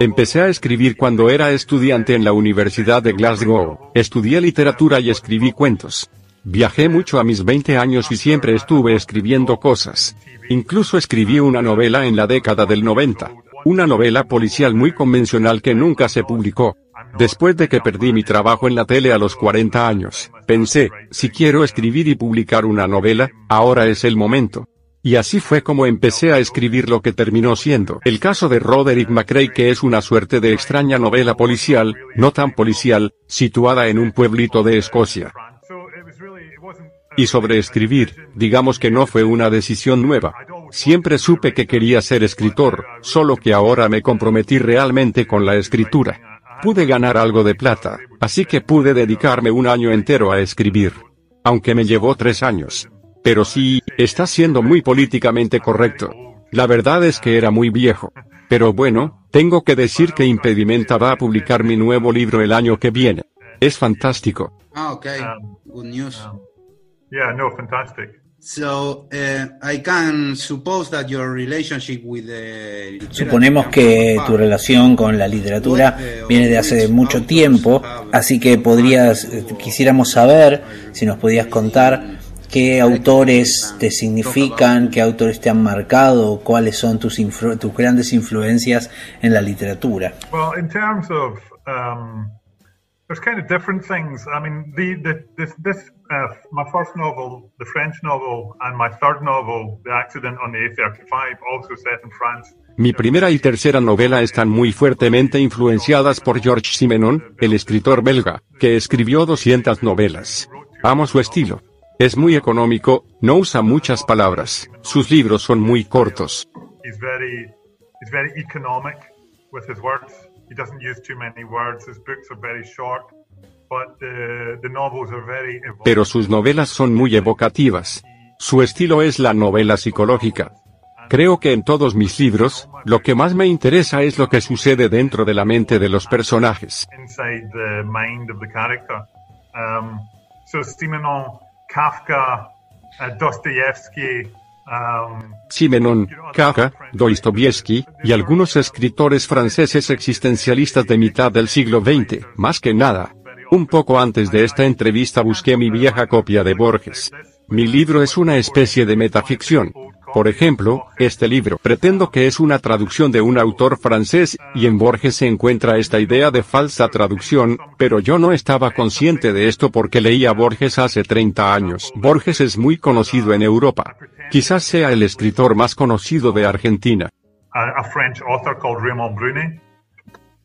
Empecé 0.00 0.40
a 0.40 0.48
escribir 0.48 0.96
cuando 0.96 1.30
era 1.30 1.52
estudiante 1.52 2.14
en 2.14 2.24
la 2.24 2.32
Universidad 2.32 3.02
de 3.02 3.12
Glasgow. 3.12 3.90
Estudié 3.94 4.40
literatura 4.40 5.00
y 5.00 5.10
escribí 5.10 5.52
cuentos. 5.52 6.10
Viajé 6.42 6.88
mucho 6.88 7.20
a 7.20 7.24
mis 7.24 7.44
20 7.44 7.78
años 7.78 8.10
y 8.10 8.16
siempre 8.16 8.54
estuve 8.54 8.94
escribiendo 8.94 9.58
cosas. 9.58 10.16
Incluso 10.48 10.98
escribí 10.98 11.40
una 11.40 11.62
novela 11.62 12.06
en 12.06 12.16
la 12.16 12.26
década 12.26 12.66
del 12.66 12.84
90. 12.84 13.30
Una 13.64 13.86
novela 13.86 14.24
policial 14.24 14.74
muy 14.74 14.92
convencional 14.92 15.62
que 15.62 15.74
nunca 15.74 16.08
se 16.08 16.24
publicó. 16.24 16.76
Después 17.18 17.56
de 17.56 17.68
que 17.68 17.80
perdí 17.80 18.12
mi 18.12 18.24
trabajo 18.24 18.68
en 18.68 18.74
la 18.74 18.84
tele 18.84 19.12
a 19.12 19.18
los 19.18 19.36
40 19.36 19.86
años, 19.86 20.30
pensé, 20.46 20.90
si 21.10 21.30
quiero 21.30 21.64
escribir 21.64 22.08
y 22.08 22.16
publicar 22.16 22.66
una 22.66 22.86
novela, 22.86 23.30
ahora 23.48 23.86
es 23.86 24.04
el 24.04 24.16
momento. 24.16 24.68
Y 25.06 25.16
así 25.16 25.38
fue 25.38 25.62
como 25.62 25.84
empecé 25.84 26.32
a 26.32 26.38
escribir 26.38 26.88
lo 26.88 27.02
que 27.02 27.12
terminó 27.12 27.56
siendo 27.56 28.00
el 28.06 28.18
caso 28.18 28.48
de 28.48 28.58
Roderick 28.58 29.10
McRae 29.10 29.50
que 29.50 29.68
es 29.68 29.82
una 29.82 30.00
suerte 30.00 30.40
de 30.40 30.54
extraña 30.54 30.98
novela 30.98 31.34
policial, 31.36 31.94
no 32.16 32.32
tan 32.32 32.52
policial, 32.52 33.12
situada 33.26 33.88
en 33.88 33.98
un 33.98 34.12
pueblito 34.12 34.62
de 34.62 34.78
Escocia. 34.78 35.30
Y 37.18 37.26
sobre 37.26 37.58
escribir, 37.58 38.30
digamos 38.34 38.78
que 38.78 38.90
no 38.90 39.06
fue 39.06 39.24
una 39.24 39.50
decisión 39.50 40.00
nueva. 40.00 40.34
Siempre 40.70 41.18
supe 41.18 41.52
que 41.52 41.66
quería 41.66 42.00
ser 42.00 42.24
escritor, 42.24 42.86
solo 43.02 43.36
que 43.36 43.52
ahora 43.52 43.90
me 43.90 44.00
comprometí 44.00 44.58
realmente 44.58 45.26
con 45.26 45.44
la 45.44 45.56
escritura. 45.56 46.40
Pude 46.62 46.86
ganar 46.86 47.18
algo 47.18 47.44
de 47.44 47.54
plata, 47.54 47.98
así 48.20 48.46
que 48.46 48.62
pude 48.62 48.94
dedicarme 48.94 49.50
un 49.50 49.66
año 49.66 49.92
entero 49.92 50.32
a 50.32 50.40
escribir. 50.40 50.94
Aunque 51.44 51.74
me 51.74 51.84
llevó 51.84 52.14
tres 52.14 52.42
años. 52.42 52.88
Pero 53.24 53.46
sí, 53.46 53.80
está 53.96 54.26
siendo 54.26 54.62
muy 54.62 54.82
políticamente 54.82 55.58
correcto. 55.58 56.10
La 56.50 56.66
verdad 56.66 57.02
es 57.04 57.20
que 57.20 57.38
era 57.38 57.50
muy 57.50 57.70
viejo. 57.70 58.12
Pero 58.50 58.74
bueno, 58.74 59.26
tengo 59.30 59.64
que 59.64 59.74
decir 59.74 60.12
que 60.12 60.26
Impedimenta 60.26 60.98
va 60.98 61.12
a 61.12 61.16
publicar 61.16 61.64
mi 61.64 61.78
nuevo 61.78 62.12
libro 62.12 62.42
el 62.42 62.52
año 62.52 62.78
que 62.78 62.90
viene. 62.90 63.22
Es 63.60 63.78
fantástico. 63.78 64.52
Ah, 64.74 64.92
okay. 64.92 65.22
Um, 65.22 65.56
Good 65.64 65.86
news. 65.86 66.20
um, 66.20 66.38
yeah, 67.10 67.32
no, 67.32 67.50
fantastic. 67.56 68.10
So 68.38 69.08
uh, 69.10 69.46
I 69.62 69.78
can 69.78 70.36
suppose 70.36 70.90
that 70.90 71.08
your 71.08 71.32
relationship 71.32 72.02
with 72.04 72.26
the 72.26 72.90
literature 72.92 73.24
Suponemos 73.24 73.68
que 73.68 74.20
tu 74.26 74.36
relación 74.36 74.96
con 74.96 75.18
la 75.18 75.26
literatura 75.26 75.96
viene 76.28 76.48
de 76.48 76.58
hace 76.58 76.88
mucho 76.88 77.22
tiempo, 77.22 77.82
así 78.12 78.38
que 78.38 78.58
podrías, 78.58 79.24
eh, 79.24 79.46
quisiéramos 79.58 80.10
saber 80.10 80.62
si 80.92 81.06
nos 81.06 81.16
podías 81.16 81.46
contar 81.46 82.18
qué 82.54 82.80
autores 82.80 83.74
te 83.80 83.90
significan, 83.90 84.88
qué 84.88 85.00
autores 85.00 85.40
te 85.40 85.50
han 85.50 85.60
marcado, 85.60 86.38
cuáles 86.38 86.78
son 86.78 87.00
tus, 87.00 87.18
influ- 87.18 87.58
tus 87.58 87.74
grandes 87.76 88.12
influencias 88.12 88.90
en 89.22 89.34
la 89.34 89.40
literatura. 89.40 90.14
Well, 90.32 90.56
in 90.56 90.68
terms 90.68 91.10
of, 91.10 91.40
um, 91.66 92.30
there's 93.08 93.18
kind 93.20 93.40
of 93.40 93.48
different 93.48 93.82
things. 93.84 94.24
I 94.28 94.38
mean, 94.40 94.72
the, 94.76 94.94
the 95.02 95.24
this, 95.36 95.52
this 95.64 95.90
uh, 96.12 96.32
my 96.52 96.62
first 96.70 96.94
novel, 96.94 97.50
the 97.58 97.64
French 97.72 97.96
novel, 98.04 98.54
and 98.60 98.76
my 98.76 98.88
third 99.00 99.20
novel, 99.22 99.80
The 99.84 99.90
Accident 99.90 100.38
on 100.40 100.52
the 100.52 100.58
A35, 100.58 101.38
also 101.52 101.74
set 101.74 102.04
in 102.04 102.10
France. 102.12 102.54
Mi 102.76 102.92
primera 102.92 103.30
y 103.30 103.40
tercera 103.40 103.80
novela 103.80 104.22
están 104.22 104.48
muy 104.48 104.70
fuertemente 104.72 105.40
influenciadas 105.40 106.20
por 106.20 106.40
Georges 106.40 106.76
Simenon, 106.76 107.34
el 107.40 107.52
escritor 107.52 108.02
belga, 108.04 108.42
que 108.60 108.76
escribió 108.76 109.26
200 109.26 109.82
novelas. 109.82 110.48
Amo 110.84 111.06
su 111.08 111.18
estilo. 111.18 111.60
Es 111.98 112.16
muy 112.16 112.34
económico, 112.34 113.04
no 113.20 113.36
usa 113.36 113.62
muchas 113.62 114.02
palabras, 114.02 114.68
sus 114.82 115.10
libros 115.12 115.42
son 115.42 115.60
muy 115.60 115.84
cortos. 115.84 116.48
Pero 125.84 126.04
sus 126.04 126.28
novelas 126.28 126.68
son 126.68 126.94
muy 126.94 127.14
evocativas. 127.14 128.02
Su 128.38 128.62
estilo 128.62 129.02
es 129.02 129.20
la 129.20 129.32
novela 129.32 129.76
psicológica. 129.76 130.52
Creo 131.08 131.38
que 131.38 131.52
en 131.52 131.62
todos 131.62 131.94
mis 131.94 132.18
libros, 132.18 132.68
lo 132.84 133.00
que 133.02 133.14
más 133.14 133.34
me 133.34 133.46
interesa 133.46 134.02
es 134.02 134.18
lo 134.18 134.28
que 134.28 134.40
sucede 134.40 134.88
dentro 134.88 135.24
de 135.24 135.34
la 135.34 135.44
mente 135.44 135.78
de 135.78 135.88
los 135.88 136.06
personajes. 136.08 136.88
Um, 139.56 140.00
so 140.46 140.64
Simenon, 140.64 141.38
Kafka, 141.74 142.50
uh, 143.00 143.18
Dostoevsky. 143.18 144.30
Um, 144.66 145.34
Simenon, 145.50 146.08
Kafka, 146.32 146.72
Dostoevsky, 146.92 147.84
y 148.02 148.12
algunos 148.12 148.56
escritores 148.56 149.26
franceses 149.26 149.90
existencialistas 149.90 150.86
de 150.86 150.96
mitad 150.96 151.32
del 151.32 151.48
siglo 151.48 151.80
XX, 151.80 152.24
más 152.36 152.60
que 152.60 152.72
nada. 152.72 153.14
Un 153.50 153.66
poco 153.66 154.00
antes 154.00 154.30
de 154.30 154.44
esta 154.44 154.64
entrevista 154.64 155.20
busqué 155.20 155.56
mi 155.56 155.68
vieja 155.68 156.06
copia 156.06 156.42
de 156.44 156.54
Borges. 156.54 157.10
Mi 157.48 157.66
libro 157.66 158.02
es 158.02 158.16
una 158.16 158.36
especie 158.36 158.86
de 158.86 158.96
metaficción. 158.96 159.72
Por 160.14 160.28
ejemplo, 160.28 160.86
este 160.96 161.26
libro 161.26 161.58
pretendo 161.58 162.12
que 162.12 162.28
es 162.28 162.38
una 162.38 162.60
traducción 162.60 163.10
de 163.10 163.20
un 163.20 163.36
autor 163.36 163.76
francés, 163.76 164.38
y 164.54 164.66
en 164.66 164.78
Borges 164.78 165.16
se 165.16 165.26
encuentra 165.26 165.76
esta 165.76 165.98
idea 165.98 166.30
de 166.30 166.44
falsa 166.44 166.86
traducción, 166.88 167.58
pero 167.78 167.98
yo 167.98 168.16
no 168.20 168.30
estaba 168.30 168.70
consciente 168.70 169.32
de 169.32 169.48
esto 169.48 169.72
porque 169.72 170.00
leía 170.00 170.30
Borges 170.30 170.78
hace 170.78 171.02
30 171.02 171.52
años. 171.52 171.92
Borges 171.96 172.40
es 172.40 172.56
muy 172.56 172.78
conocido 172.78 173.34
en 173.34 173.42
Europa. 173.42 173.96
Quizás 174.30 174.62
sea 174.62 174.92
el 174.92 175.02
escritor 175.02 175.56
más 175.56 175.74
conocido 175.74 176.30
de 176.30 176.46
Argentina. 176.46 177.10
a, 177.52 177.82
French 177.82 178.20
author 178.22 178.56
called 178.56 178.84
Raymond 178.84 179.16
Brunet. 179.16 179.60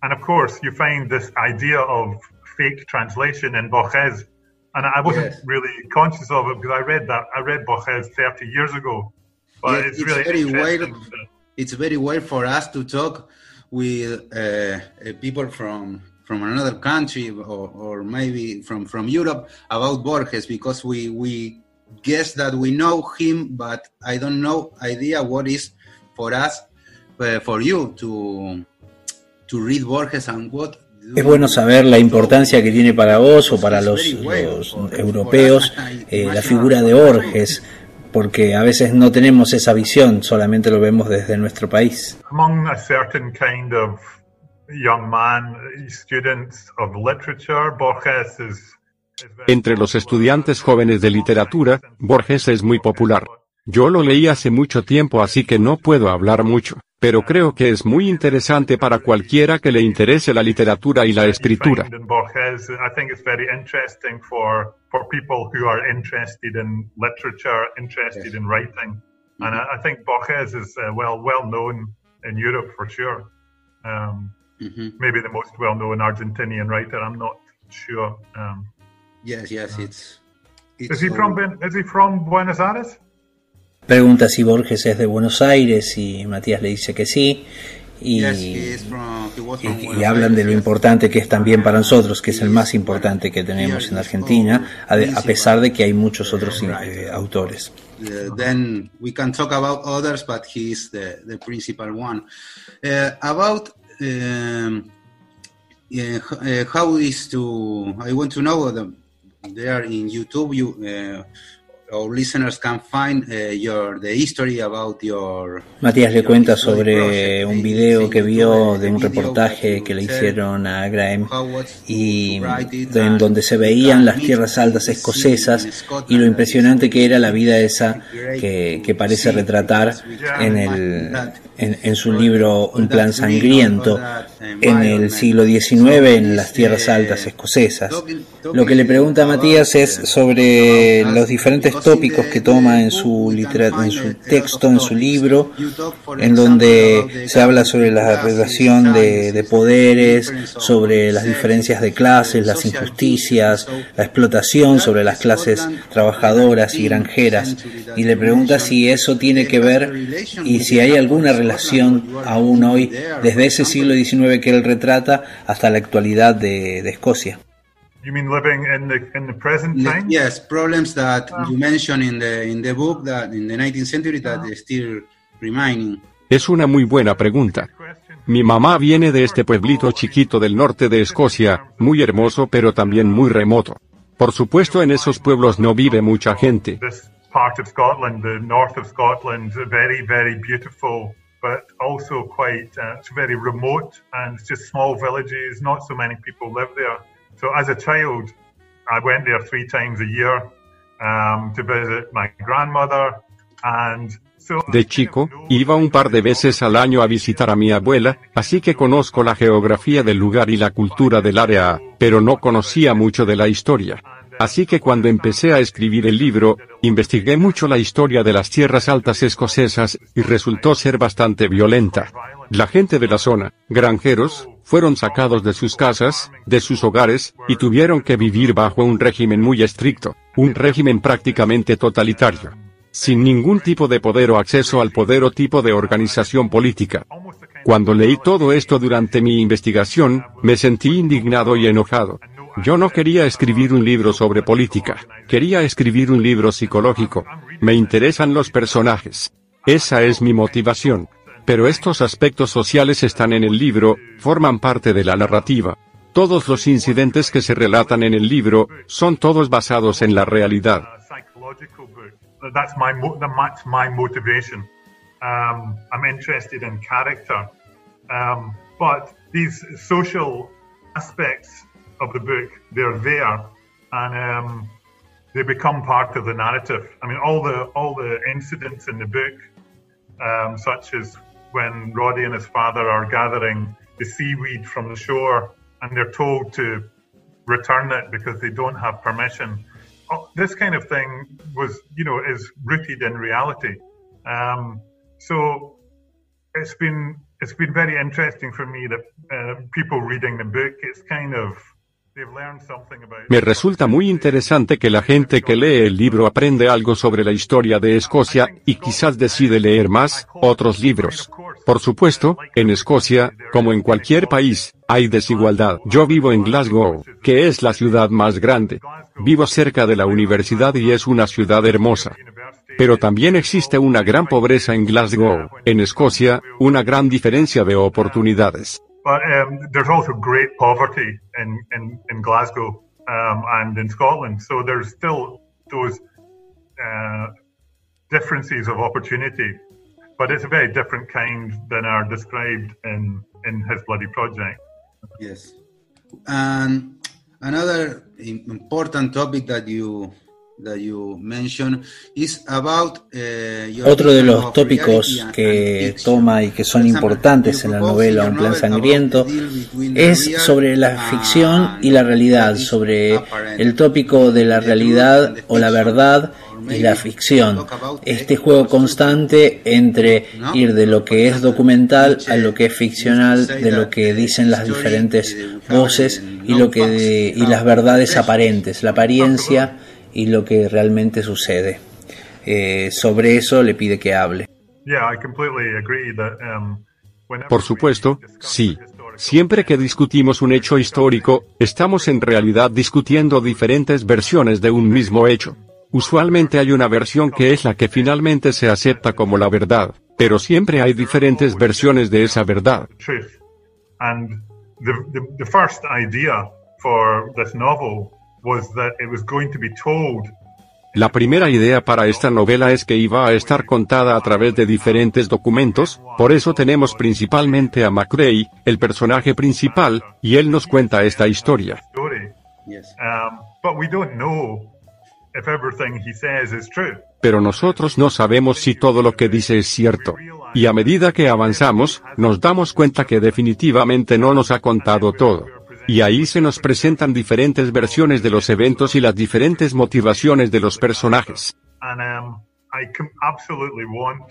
And 0.01 0.11
of 0.13 0.19
course, 0.21 0.59
you 0.63 0.71
find 0.71 1.09
this 1.11 1.31
idea 1.37 1.79
of 1.79 2.15
fake 2.57 2.87
translation 2.87 3.55
in 3.55 3.69
Borges. 3.69 4.27
And 4.73 4.85
I 4.85 5.01
wasn't 5.03 5.27
Yes. 5.27 5.43
really 5.45 5.73
conscious 5.93 6.31
of 6.31 6.47
it 6.49 6.59
because 6.59 6.75
I 6.75 6.83
read 6.83 7.07
that. 7.07 7.25
I 7.35 7.41
read 7.41 7.65
Borges 7.67 8.09
30 8.15 8.47
years 8.47 8.73
ago. 8.73 9.13
But 9.61 9.71
Yeah, 9.71 9.87
it's, 9.87 9.99
it's 9.99 10.07
really 10.07 10.23
very 10.23 10.41
interesting. 10.41 10.91
well- 10.93 11.27
it's 11.57 11.73
very 11.73 11.97
well 11.97 12.21
for 12.21 12.45
us 12.45 12.67
to 12.69 12.83
talk 12.85 13.29
with 13.69 14.21
uh, 14.33 14.39
uh, 14.39 15.13
people 15.19 15.47
from 15.49 16.01
from 16.25 16.43
another 16.43 16.75
country 16.79 17.29
or, 17.31 17.69
or 17.85 18.03
maybe 18.03 18.61
from 18.61 18.85
from 18.85 19.07
Europe 19.09 19.49
about 19.69 20.03
Borges 20.03 20.45
because 20.47 20.85
we 20.85 21.09
we 21.09 21.59
guess 22.03 22.33
that 22.33 22.53
we 22.53 22.71
know 22.71 23.01
him, 23.19 23.57
but 23.57 23.81
I 24.05 24.17
don't 24.17 24.39
know 24.41 24.71
idea 24.81 25.21
what 25.23 25.47
is 25.47 25.71
for 26.15 26.33
us 26.33 26.61
uh, 27.19 27.39
for 27.41 27.61
you 27.61 27.93
to 27.97 28.63
to 29.47 29.59
read 29.59 29.83
Borges 29.83 30.27
and 30.29 30.51
what. 30.51 30.77
Es 31.15 31.23
bueno 31.23 31.47
saber 31.47 31.85
la 31.85 31.97
importancia 31.97 32.61
que 32.61 32.71
tiene 32.71 32.93
para 32.93 33.17
vos 33.17 33.51
o 33.51 33.59
para 33.59 33.81
los, 33.81 34.05
los 34.13 34.75
europeos 34.91 35.73
eh, 36.11 36.29
la 36.31 36.41
figura 36.43 36.83
de 36.83 36.93
Borges, 36.93 37.63
porque 38.11 38.55
a 38.55 38.63
veces 38.63 38.93
no 38.93 39.11
tenemos 39.11 39.53
esa 39.53 39.73
visión, 39.73 40.23
solamente 40.23 40.71
lo 40.71 40.79
vemos 40.79 41.09
desde 41.09 41.37
nuestro 41.37 41.69
país. 41.69 42.19
Among 42.31 42.67
a 42.67 42.77
certain 42.77 43.31
kind 43.31 43.73
of 43.73 43.99
young 44.69 45.09
man, 45.09 45.55
students 45.89 46.69
of 46.77 46.95
literature, 46.95 47.71
Borges 47.77 48.39
is. 48.39 48.75
is 49.23 49.35
very 49.35 49.51
Entre 49.53 49.77
los 49.77 49.95
estudiantes 49.95 50.61
jóvenes 50.61 51.01
de 51.01 51.09
literatura, 51.09 51.79
Borges 51.99 52.47
es 52.47 52.63
muy 52.63 52.79
popular. 52.79 53.25
Yo 53.71 53.89
lo 53.89 54.01
leí 54.01 54.27
hace 54.27 54.49
mucho 54.49 54.83
tiempo 54.83 55.21
así 55.21 55.43
que 55.45 55.59
no 55.59 55.77
puedo 55.77 56.09
hablar 56.09 56.43
mucho, 56.43 56.79
pero 56.99 57.21
creo 57.21 57.53
que 57.53 57.69
es 57.69 57.85
muy 57.85 58.09
interesante 58.09 58.79
para 58.79 58.97
cualquiera 58.97 59.59
que 59.59 59.71
le 59.71 59.81
interese 59.81 60.33
la 60.33 60.41
literatura 60.41 61.05
y 61.05 61.13
la 61.13 61.25
escritura. 61.27 61.83
find 61.83 61.93
in 61.93 62.07
Borges, 62.07 62.67
I 62.69 62.89
think 62.95 63.11
it's 63.11 63.23
very 63.23 63.45
interesting 63.53 64.19
for 64.27 64.73
for 64.89 65.07
people 65.09 65.51
who 65.53 65.67
are 65.69 65.87
interested 65.87 66.55
in 66.55 66.89
literature, 66.97 67.67
interested 67.77 68.33
in 68.33 68.47
writing, 68.47 68.99
and 69.39 69.53
I, 69.53 69.75
I 69.75 69.81
think 69.83 69.99
Borges 70.03 70.55
is 70.55 70.75
uh, 70.77 70.91
well 70.95 71.21
well 71.21 71.45
known 71.45 71.93
in 72.23 72.37
Europe 72.37 72.71
for 72.75 72.89
sure. 72.89 73.25
Um, 73.85 74.31
Mhm. 74.59 74.99
maybe 74.99 75.21
the 75.21 75.29
most 75.29 75.53
well 75.57 75.73
known 75.73 75.99
Argentinian 76.01 76.67
writer. 76.67 76.99
I'm 76.99 77.17
not 77.17 77.37
sure. 77.69 78.17
Um, 78.35 78.65
Yes, 79.23 79.51
yes, 79.51 79.77
it's. 79.79 80.19
is 80.79 80.89
it's 80.89 81.01
he 81.01 81.09
from 81.09 81.37
Is 81.61 81.75
he 81.75 81.83
from 81.83 82.25
Buenos 82.25 82.59
Aires? 82.59 82.97
Pregunta 83.89 84.29
si 84.29 84.43
Borges 84.43 84.85
es 84.85 84.97
de 84.99 85.07
Buenos 85.07 85.41
Aires 85.41 85.97
y 85.97 86.25
Matías 86.27 86.61
le 86.61 86.69
dice 86.69 86.93
que 86.93 87.07
sí. 87.07 87.43
Y, 88.01 88.21
Yes, 88.21 88.37
he 88.39 88.77
from. 88.87 89.29
He 89.61 89.67
y- 89.95 89.99
y 89.99 90.03
hablan 90.03 90.35
de 90.35 90.43
lo 90.43 90.51
importante 90.51 91.09
que 91.09 91.17
es 91.19 91.27
también 91.27 91.63
para 91.63 91.79
nosotros, 91.79 92.21
que 92.21 92.29
es 92.31 92.41
el 92.41 92.49
más 92.51 92.73
importante 92.75 93.31
que 93.31 93.43
tenemos 93.43 93.89
en 93.91 93.97
Argentina, 93.97 94.85
a, 94.87 94.95
de- 94.95 95.09
a 95.09 95.21
pesar 95.23 95.59
de 95.59 95.73
que 95.73 95.83
hay 95.85 95.93
muchos 95.93 96.31
otros 96.33 96.61
eh, 96.63 97.09
autores. 97.11 97.71
Uh, 97.99 98.33
then 98.37 98.89
we 99.01 99.11
can 99.11 99.31
talk 99.31 99.51
about 99.51 99.81
others, 99.85 100.23
but 100.25 100.43
he's 100.45 100.91
the, 100.91 101.17
the 101.27 101.37
principal 101.39 101.89
one. 101.91 102.21
Uh, 102.83 103.09
about 103.21 103.69
um, 104.01 104.85
yeah, 105.89 106.17
h- 106.17 106.21
uh, 106.31 106.65
how 106.71 106.95
is 106.97 107.27
to, 107.29 107.93
I 108.05 108.13
want 108.13 108.31
to 108.33 108.41
know 108.41 108.71
the, 108.71 108.93
there 109.53 109.83
in 109.83 110.07
YouTube, 110.09 110.55
you 110.55 110.75
uh, 110.85 111.23
our 111.91 112.09
listeners 112.09 112.59
can 112.59 112.79
find 112.79 113.25
uh, 113.29 113.51
your 113.51 113.99
the 113.99 114.13
history 114.13 114.59
about 114.59 115.01
your. 115.01 115.63
Matías 115.81 116.13
le 116.13 116.23
cuenta 116.23 116.55
sobre 116.55 117.45
un 117.45 117.61
video 117.61 118.09
que 118.09 118.21
vio 118.21 118.77
de 118.77 118.91
un 118.91 119.01
reportaje 119.01 119.83
que 119.83 119.93
le 119.95 120.03
hicieron 120.03 120.67
a 120.67 120.87
Graham 120.89 121.27
y 121.87 122.41
en 122.93 123.17
donde 123.17 123.41
se 123.41 123.57
veían 123.57 124.05
las 124.05 124.17
tierras 124.17 124.57
altas 124.57 124.87
escocesas 124.89 125.85
y 126.07 126.17
lo 126.17 126.25
impresionante 126.25 126.89
que 126.89 127.05
era 127.05 127.19
la 127.19 127.31
vida 127.31 127.59
esa 127.59 128.01
que, 128.11 128.81
que 128.83 128.95
parece 128.95 129.31
retratar 129.31 129.95
en, 130.39 130.57
el, 130.57 131.11
en, 131.59 131.77
en 131.83 131.95
su 131.95 132.13
libro 132.13 132.69
Un 132.69 132.87
plan 132.87 133.13
sangriento 133.13 133.99
en 134.61 134.83
el 134.83 135.11
siglo 135.11 135.43
XIX 135.45 136.07
en 136.15 136.35
las 136.35 136.53
tierras 136.53 136.87
altas 136.87 137.27
escocesas. 137.27 137.91
Lo 138.53 138.65
que 138.65 138.75
le 138.75 138.85
pregunta 138.85 139.23
a 139.23 139.25
Matías 139.27 139.75
es 139.75 139.93
sobre 140.05 141.03
los 141.03 141.27
diferentes 141.27 141.77
tópicos 141.81 142.27
que 142.27 142.39
toma 142.39 142.81
en 142.81 142.91
su, 142.91 143.31
en 143.31 143.91
su 143.91 144.13
texto, 144.13 144.67
en 144.67 144.79
su 144.79 144.95
libro, 144.95 145.51
en 146.17 146.35
donde 146.35 147.27
se 147.27 147.41
habla 147.41 147.65
sobre 147.65 147.91
la 147.91 148.21
relación 148.21 148.93
de, 148.93 149.33
de 149.33 149.43
poderes, 149.43 150.31
sobre 150.57 151.11
las 151.11 151.25
diferencias 151.25 151.81
de 151.81 151.91
clases, 151.91 152.45
las 152.45 152.65
injusticias, 152.65 153.67
la 153.97 154.05
explotación 154.05 154.79
sobre 154.79 155.03
las 155.03 155.19
clases 155.19 155.67
trabajadoras 155.91 156.75
y 156.75 156.85
granjeras. 156.85 157.57
Y 157.97 158.05
le 158.05 158.15
pregunta 158.15 158.59
si 158.59 158.89
eso 158.89 159.17
tiene 159.17 159.47
que 159.47 159.59
ver 159.59 159.93
y 160.45 160.61
si 160.61 160.79
hay 160.79 160.95
alguna 160.95 161.33
relación 161.33 161.48
aún 162.25 162.63
hoy, 162.63 162.91
desde 163.23 163.45
ese 163.45 163.65
siglo 163.65 163.93
XIX 163.93 164.39
que 164.39 164.49
él 164.49 164.63
retrata, 164.63 165.23
hasta 165.47 165.69
la 165.69 165.77
actualidad 165.77 166.35
de, 166.35 166.81
de 166.81 166.89
Escocia. 166.89 167.39
You 168.03 168.13
mean 168.13 168.29
living 168.29 168.63
in 168.63 168.87
the 168.87 169.17
in 169.17 169.27
the 169.27 169.33
present 169.33 169.83
time? 169.83 170.05
Yes, 170.07 170.39
problems 170.39 170.95
that 170.95 171.29
you 171.49 171.57
mention 171.57 172.01
in 172.01 172.19
the 172.19 172.49
in 172.49 172.61
the 172.61 172.73
book 172.73 173.03
that 173.03 173.33
in 173.33 173.47
the 173.47 173.57
19th 173.57 173.85
century 173.85 174.21
that 174.21 174.45
is 174.45 174.61
still 174.61 175.01
remaining. 175.41 176.01
Es 176.29 176.47
una 176.47 176.65
muy 176.65 176.85
buena 176.85 177.17
pregunta. 177.17 177.67
Mi 178.25 178.43
mamá 178.43 178.77
viene 178.77 179.11
de 179.11 179.25
este 179.25 179.43
pueblito 179.43 179.91
chiquito 179.91 180.39
del 180.39 180.55
norte 180.55 180.87
de 180.87 181.01
Escocia, 181.01 181.71
muy 181.77 182.01
hermoso 182.01 182.47
pero 182.47 182.73
también 182.73 183.11
muy 183.11 183.29
remoto. 183.29 183.75
Por 184.17 184.31
supuesto 184.31 184.81
en 184.81 184.91
esos 184.91 185.19
pueblos 185.19 185.59
no 185.59 185.75
vive 185.75 186.01
mucha 186.01 186.35
gente. 186.35 186.79
This 186.79 187.09
part 187.33 187.59
of 187.59 187.67
Scotland, 187.67 188.23
the 188.23 188.39
north 188.39 188.77
of 188.77 188.87
Scotland, 188.87 189.51
very 189.69 190.05
very 190.07 190.35
beautiful, 190.35 191.13
but 191.41 191.67
also 191.79 192.23
quite 192.23 192.71
uh, 192.77 192.97
it's 192.99 193.09
very 193.09 193.35
remote 193.35 194.01
and 194.13 194.39
it's 194.39 194.47
just 194.47 194.69
small 194.69 194.95
villages. 194.95 195.61
Not 195.61 195.83
so 195.87 195.95
many 195.95 196.15
people 196.25 196.51
live 196.53 196.69
there. 196.75 196.99
So 197.37 197.47
as 197.55 197.69
a 197.69 197.75
child, 197.75 198.31
I 198.91 198.99
went 199.03 199.25
there 199.25 199.41
three 199.41 199.67
times 199.67 200.01
a 200.01 200.05
year 200.05 200.37
um, 201.01 201.53
to 201.55 201.63
visit 201.63 202.11
my 202.13 202.29
grandmother 202.43 203.21
and 203.63 204.11
so 204.37 204.63
De 204.71 204.85
chico, 204.85 205.29
iba 205.49 205.75
un 205.75 205.89
par 205.89 206.09
de 206.09 206.21
veces 206.21 206.61
al 206.61 206.75
año 206.75 207.01
a 207.01 207.07
visitar 207.07 207.49
a 207.49 207.55
mi 207.55 207.71
abuela, 207.71 208.17
así 208.33 208.61
que 208.61 208.73
conozco 208.73 209.21
la 209.21 209.35
geografía 209.35 210.01
del 210.01 210.17
lugar 210.17 210.49
y 210.49 210.57
la 210.57 210.71
cultura 210.71 211.21
del 211.21 211.37
área, 211.37 211.79
pero 211.97 212.21
no 212.21 212.37
conocía 212.37 212.93
mucho 212.93 213.25
de 213.25 213.35
la 213.35 213.47
historia. 213.47 214.01
Así 214.39 214.65
que 214.65 214.79
cuando 214.79 215.09
empecé 215.09 215.51
a 215.51 215.59
escribir 215.59 216.07
el 216.07 216.17
libro, 216.17 216.57
investigué 216.81 217.35
mucho 217.35 217.67
la 217.67 217.77
historia 217.77 218.23
de 218.23 218.31
las 218.31 218.49
tierras 218.49 218.87
altas 218.87 219.21
escocesas, 219.21 219.99
y 220.15 220.21
resultó 220.21 220.75
ser 220.75 220.97
bastante 220.97 221.49
violenta. 221.49 222.13
La 222.49 222.65
gente 222.65 222.99
de 222.99 223.07
la 223.09 223.17
zona, 223.17 223.53
granjeros, 223.67 224.47
fueron 224.63 224.95
sacados 224.95 225.43
de 225.43 225.51
sus 225.51 225.75
casas, 225.75 226.31
de 226.45 226.61
sus 226.61 226.85
hogares, 226.85 227.35
y 227.49 227.57
tuvieron 227.57 227.99
que 227.99 228.15
vivir 228.15 228.53
bajo 228.53 228.81
un 228.81 228.97
régimen 228.97 229.41
muy 229.41 229.61
estricto, 229.61 230.15
un 230.37 230.55
régimen 230.55 231.01
prácticamente 231.01 231.75
totalitario. 231.75 232.51
Sin 232.91 233.25
ningún 233.25 233.59
tipo 233.59 233.89
de 233.89 233.99
poder 233.99 234.31
o 234.31 234.37
acceso 234.37 234.79
al 234.79 234.91
poder 234.91 235.25
o 235.25 235.31
tipo 235.31 235.61
de 235.61 235.73
organización 235.73 236.49
política. 236.49 237.05
Cuando 237.65 237.93
leí 237.93 238.17
todo 238.23 238.53
esto 238.53 238.79
durante 238.79 239.21
mi 239.21 239.41
investigación, 239.41 240.23
me 240.41 240.55
sentí 240.55 240.97
indignado 240.97 241.57
y 241.57 241.67
enojado. 241.67 242.21
Yo 242.63 242.77
no 242.77 242.89
quería 242.89 243.25
escribir 243.25 243.73
un 243.73 243.85
libro 243.85 244.11
sobre 244.11 244.41
política, 244.43 244.97
quería 245.27 245.61
escribir 245.61 246.11
un 246.11 246.21
libro 246.21 246.51
psicológico. 246.51 247.25
Me 247.61 247.73
interesan 247.73 248.33
los 248.33 248.49
personajes. 248.49 249.33
Esa 249.65 250.01
es 250.03 250.21
mi 250.21 250.33
motivación. 250.33 251.09
Pero 251.45 251.67
estos 251.67 252.01
aspectos 252.01 252.49
sociales 252.49 253.03
están 253.03 253.33
en 253.33 253.43
el 253.43 253.57
libro, 253.57 253.97
forman 254.17 254.59
parte 254.59 254.93
de 254.93 255.03
la 255.03 255.15
narrativa. 255.15 255.77
Todos 256.13 256.47
los 256.47 256.67
incidentes 256.67 257.31
que 257.31 257.41
se 257.41 257.55
relatan 257.55 258.03
en 258.03 258.13
el 258.13 258.27
libro, 258.27 258.67
son 258.87 259.17
todos 259.17 259.49
basados 259.49 260.01
en 260.01 260.15
la 260.15 260.25
realidad. 260.25 260.83
aspects 270.95 271.68
of 272.01 272.13
the 272.13 272.19
book 272.19 272.49
they're 272.71 272.97
there, 272.99 273.45
and 273.91 274.13
um, 274.37 274.69
they 275.33 275.43
become 275.43 275.83
part 275.83 276.15
of 276.15 276.25
the 276.25 276.33
narrative. 276.33 276.89
I 277.01 277.07
mean, 277.07 277.19
all 277.23 277.41
the 277.43 277.63
all 277.75 277.95
the 277.95 278.19
incidents 278.31 278.87
in 278.87 278.97
the 278.99 279.07
book, 279.07 279.35
um, 280.21 280.57
such 280.57 280.93
as 280.93 281.17
when 281.51 281.93
Roddy 281.93 282.23
and 282.23 282.33
his 282.33 282.45
father 282.45 282.87
are 282.89 283.09
gathering 283.09 283.75
the 283.97 284.05
seaweed 284.05 284.67
from 284.67 284.89
the 284.89 284.95
shore, 284.95 285.55
and 285.81 285.95
they're 285.95 286.11
told 286.11 286.53
to 286.53 286.83
return 287.45 287.91
it 287.91 288.11
because 288.11 288.39
they 288.39 288.51
don't 288.51 288.75
have 288.75 289.01
permission. 289.01 289.65
Oh, 290.11 290.29
this 290.35 290.55
kind 290.55 290.75
of 290.75 290.87
thing 290.87 291.39
was, 291.55 291.79
you 291.95 292.03
know, 292.03 292.19
is 292.23 292.51
rooted 292.63 293.01
in 293.01 293.13
reality. 293.13 293.75
Um, 294.25 294.81
so 295.19 295.75
it's 296.55 296.73
been 296.75 297.17
it's 297.41 297.53
been 297.53 297.73
very 297.73 297.99
interesting 297.99 298.51
for 298.51 298.65
me 298.65 298.87
that 298.87 299.03
uh, 299.31 299.61
people 299.73 300.01
reading 300.01 300.37
the 300.37 300.45
book, 300.45 300.73
it's 300.81 301.01
kind 301.03 301.33
of 301.35 301.57
Me 303.29 303.41
resulta 303.41 303.87
muy 303.87 304.09
interesante 304.09 304.77
que 304.77 304.89
la 304.89 305.01
gente 305.01 305.41
que 305.41 305.55
lee 305.55 305.85
el 305.85 305.95
libro 305.95 306.25
aprende 306.25 306.67
algo 306.67 306.95
sobre 306.95 307.23
la 307.23 307.31
historia 307.31 307.79
de 307.79 307.95
Escocia, 307.95 308.47
y 308.65 308.75
quizás 308.75 309.17
decide 309.17 309.59
leer 309.59 309.89
más, 309.89 310.27
otros 310.33 310.79
libros. 310.79 311.29
Por 311.65 311.79
supuesto, 311.79 312.37
en 312.55 312.69
Escocia, 312.69 313.31
como 313.51 313.73
en 313.73 313.81
cualquier 313.81 314.27
país, 314.27 314.73
hay 314.87 315.07
desigualdad. 315.07 315.79
Yo 315.85 316.07
vivo 316.07 316.31
en 316.31 316.43
Glasgow, 316.43 317.03
que 317.21 317.47
es 317.47 317.61
la 317.61 317.73
ciudad 317.73 318.09
más 318.09 318.39
grande. 318.39 318.79
Vivo 319.23 319.45
cerca 319.45 319.85
de 319.85 319.95
la 319.95 320.05
universidad 320.05 320.73
y 320.75 320.91
es 320.91 321.05
una 321.07 321.27
ciudad 321.27 321.65
hermosa. 321.65 322.15
Pero 322.77 322.97
también 322.97 323.35
existe 323.35 323.77
una 323.77 324.01
gran 324.01 324.25
pobreza 324.25 324.73
en 324.73 324.85
Glasgow, 324.85 325.49
en 325.65 325.79
Escocia, 325.79 326.41
una 326.59 326.81
gran 326.81 327.09
diferencia 327.09 327.63
de 327.63 327.75
oportunidades. 327.75 328.81
But 329.09 329.23
um, 329.33 329.67
there's 329.71 329.89
also 329.89 330.13
great 330.13 330.55
poverty 330.59 331.19
in, 331.39 331.65
in, 331.73 331.99
in 332.11 332.21
Glasgow 332.21 332.83
um, 333.07 333.43
and 333.57 333.75
in 333.75 333.89
Scotland. 333.89 334.39
So 334.39 334.61
there's 334.61 334.91
still 334.91 335.41
those 335.71 335.99
uh, 336.85 337.27
differences 338.11 338.67
of 338.67 338.77
opportunity. 338.77 339.51
But 340.19 340.29
it's 340.29 340.43
a 340.43 340.47
very 340.47 340.71
different 340.71 341.09
kind 341.09 341.51
than 341.71 341.85
are 341.85 342.07
described 342.07 342.71
in, 342.83 343.23
in 343.45 343.65
his 343.67 343.81
bloody 343.87 344.05
project. 344.13 344.61
Yes. 345.19 345.53
And 346.27 347.03
another 347.41 348.03
important 348.19 349.15
topic 349.15 349.47
that 349.47 349.67
you 349.67 350.13
that 350.63 350.77
you 350.77 351.17
mentioned 351.19 351.83
is 352.15 352.43
about 352.47 352.99
uh, 353.13 353.67
your 353.71 353.87
Otro 353.87 354.11
de 354.13 354.23
los 354.23 354.51
tópicos 354.53 355.25
que 355.33 355.95
toma 356.03 356.43
y 356.43 356.49
que 356.51 356.63
son 356.63 356.85
importantes 356.85 357.63
en 357.63 357.71
la 357.71 357.79
novela 357.79 358.25
Un 358.25 358.35
plan 358.35 358.55
sangriento 358.55 359.25
es 359.95 360.31
sobre 360.39 360.75
la 360.75 360.97
ficción 361.09 361.77
y 361.81 361.91
la 361.91 362.03
realidad, 362.03 362.55
sobre 362.57 363.19
el 363.57 363.75
tópico 363.75 364.31
de 364.31 364.45
la 364.45 364.59
realidad 364.59 365.35
o 365.47 365.57
la 365.57 365.71
verdad 365.71 366.33
y 366.69 366.79
la 366.79 366.95
ficción. 366.95 367.65
Este 368.05 368.35
juego 368.35 368.67
constante 368.67 369.61
entre 369.63 370.25
ir 370.53 370.73
de 370.73 370.85
lo 370.85 371.05
que 371.05 371.27
es 371.29 371.41
documental 371.41 372.17
a 372.27 372.35
lo 372.35 372.53
que 372.53 372.65
es 372.65 372.73
ficcional, 372.73 373.45
Say 373.47 373.61
de 373.63 373.71
lo 373.71 373.89
que 373.89 374.07
the 374.07 374.13
dicen 374.13 374.51
las 374.51 374.65
diferentes 374.67 375.35
voces 375.69 376.21
y 376.45 376.53
lo 376.55 376.69
que 376.69 376.85
de- 376.85 377.33
y 377.35 377.45
las 377.45 377.63
verdades 377.63 378.17
aparentes, 378.17 378.83
la 378.83 378.89
apariencia 378.91 379.77
y 380.13 380.27
lo 380.27 380.45
que 380.45 380.69
realmente 380.69 381.23
sucede. 381.23 381.79
Eh, 382.45 382.89
sobre 382.91 383.37
eso 383.37 383.61
le 383.63 383.75
pide 383.75 383.99
que 383.99 384.13
hable. 384.15 384.47
Um, 386.57 386.83
Por 387.47 387.61
supuesto, 387.61 388.19
sí. 388.39 388.77
Siempre 389.15 389.65
que 389.65 389.77
discutimos 389.77 390.41
un 390.41 390.53
hecho 390.53 390.77
histórico, 390.77 391.43
estamos 391.59 392.07
en 392.07 392.21
realidad 392.21 392.71
discutiendo 392.71 393.41
diferentes 393.41 394.05
versiones 394.05 394.61
de 394.61 394.71
un 394.71 394.89
mismo 394.89 395.27
hecho. 395.27 395.57
Usualmente 395.91 396.59
hay 396.59 396.71
una 396.71 396.87
versión 396.87 397.29
que 397.31 397.51
es 397.51 397.65
la 397.65 397.75
que 397.75 397.89
finalmente 397.89 398.53
se 398.53 398.69
acepta 398.69 399.13
como 399.13 399.37
la 399.37 399.49
verdad, 399.49 399.93
pero 400.17 400.39
siempre 400.39 400.81
hay 400.81 400.93
diferentes 400.93 401.55
versiones 401.55 402.09
de 402.09 402.23
esa 402.23 402.43
verdad. 402.43 402.87
And 403.99 404.41
the, 404.79 404.93
the, 405.11 405.19
the 405.39 405.45
first 405.45 405.83
idea 405.83 406.49
for 406.81 407.33
this 407.35 407.53
novel 407.53 408.11
was 408.43 408.71
that 408.73 408.93
it 408.99 409.09
was 409.09 409.23
going 409.23 409.51
to 409.51 409.59
be 409.59 409.69
told 409.81 410.29
La 410.95 411.09
primera 411.09 411.51
idea 411.51 411.85
para 411.85 412.07
esta 412.07 412.31
novela 412.31 412.71
es 412.71 412.83
que 412.83 412.97
iba 412.97 413.27
a 413.27 413.33
estar 413.33 413.65
contada 413.65 414.15
a 414.15 414.21
través 414.21 414.55
de 414.55 414.65
diferentes 414.65 415.29
documentos, 415.29 416.01
por 416.17 416.31
eso 416.31 416.55
tenemos 416.55 416.95
principalmente 416.95 417.85
a 417.85 417.91
McRae, 417.91 418.49
el 418.65 418.79
personaje 418.79 419.35
principal, 419.35 420.03
y 420.19 420.37
él 420.37 420.49
nos 420.49 420.65
cuenta 420.65 421.03
esta 421.03 421.27
historia. 421.27 421.75
story. 421.91 422.33
But 423.61 423.77
we 423.77 423.87
don't 423.87 424.13
know 424.15 424.59
if 425.35 425.47
everything 425.47 426.01
he 426.03 426.13
says 426.13 426.53
is 426.53 426.67
true. 426.69 426.97
Pero 427.21 427.39
nosotros 427.39 427.97
no 427.99 428.09
sabemos 428.09 428.59
si 428.59 428.73
todo 428.73 429.03
lo 429.03 429.11
que 429.11 429.29
dice 429.29 429.59
es 429.59 429.67
cierto. 429.67 430.15
Y 430.55 430.65
a 430.65 430.73
medida 430.73 431.11
que 431.11 431.29
avanzamos, 431.29 432.01
nos 432.17 432.39
damos 432.39 432.73
cuenta 432.73 433.05
que 433.05 433.19
definitivamente 433.19 434.17
no 434.17 434.33
nos 434.33 434.49
ha 434.49 434.59
contado 434.59 435.13
todo. 435.13 435.45
Y 435.89 436.01
ahí 436.01 436.27
se 436.27 436.39
nos 436.39 436.59
presentan 436.59 437.13
diferentes 437.13 437.71
versiones 437.71 438.21
de 438.21 438.29
los 438.29 438.47
eventos 438.51 438.93
y 438.93 438.99
las 438.99 439.15
diferentes 439.15 439.73
motivaciones 439.73 440.51
de 440.51 440.59
los 440.59 440.77
personajes. 440.77 441.57
Um, 441.81 442.43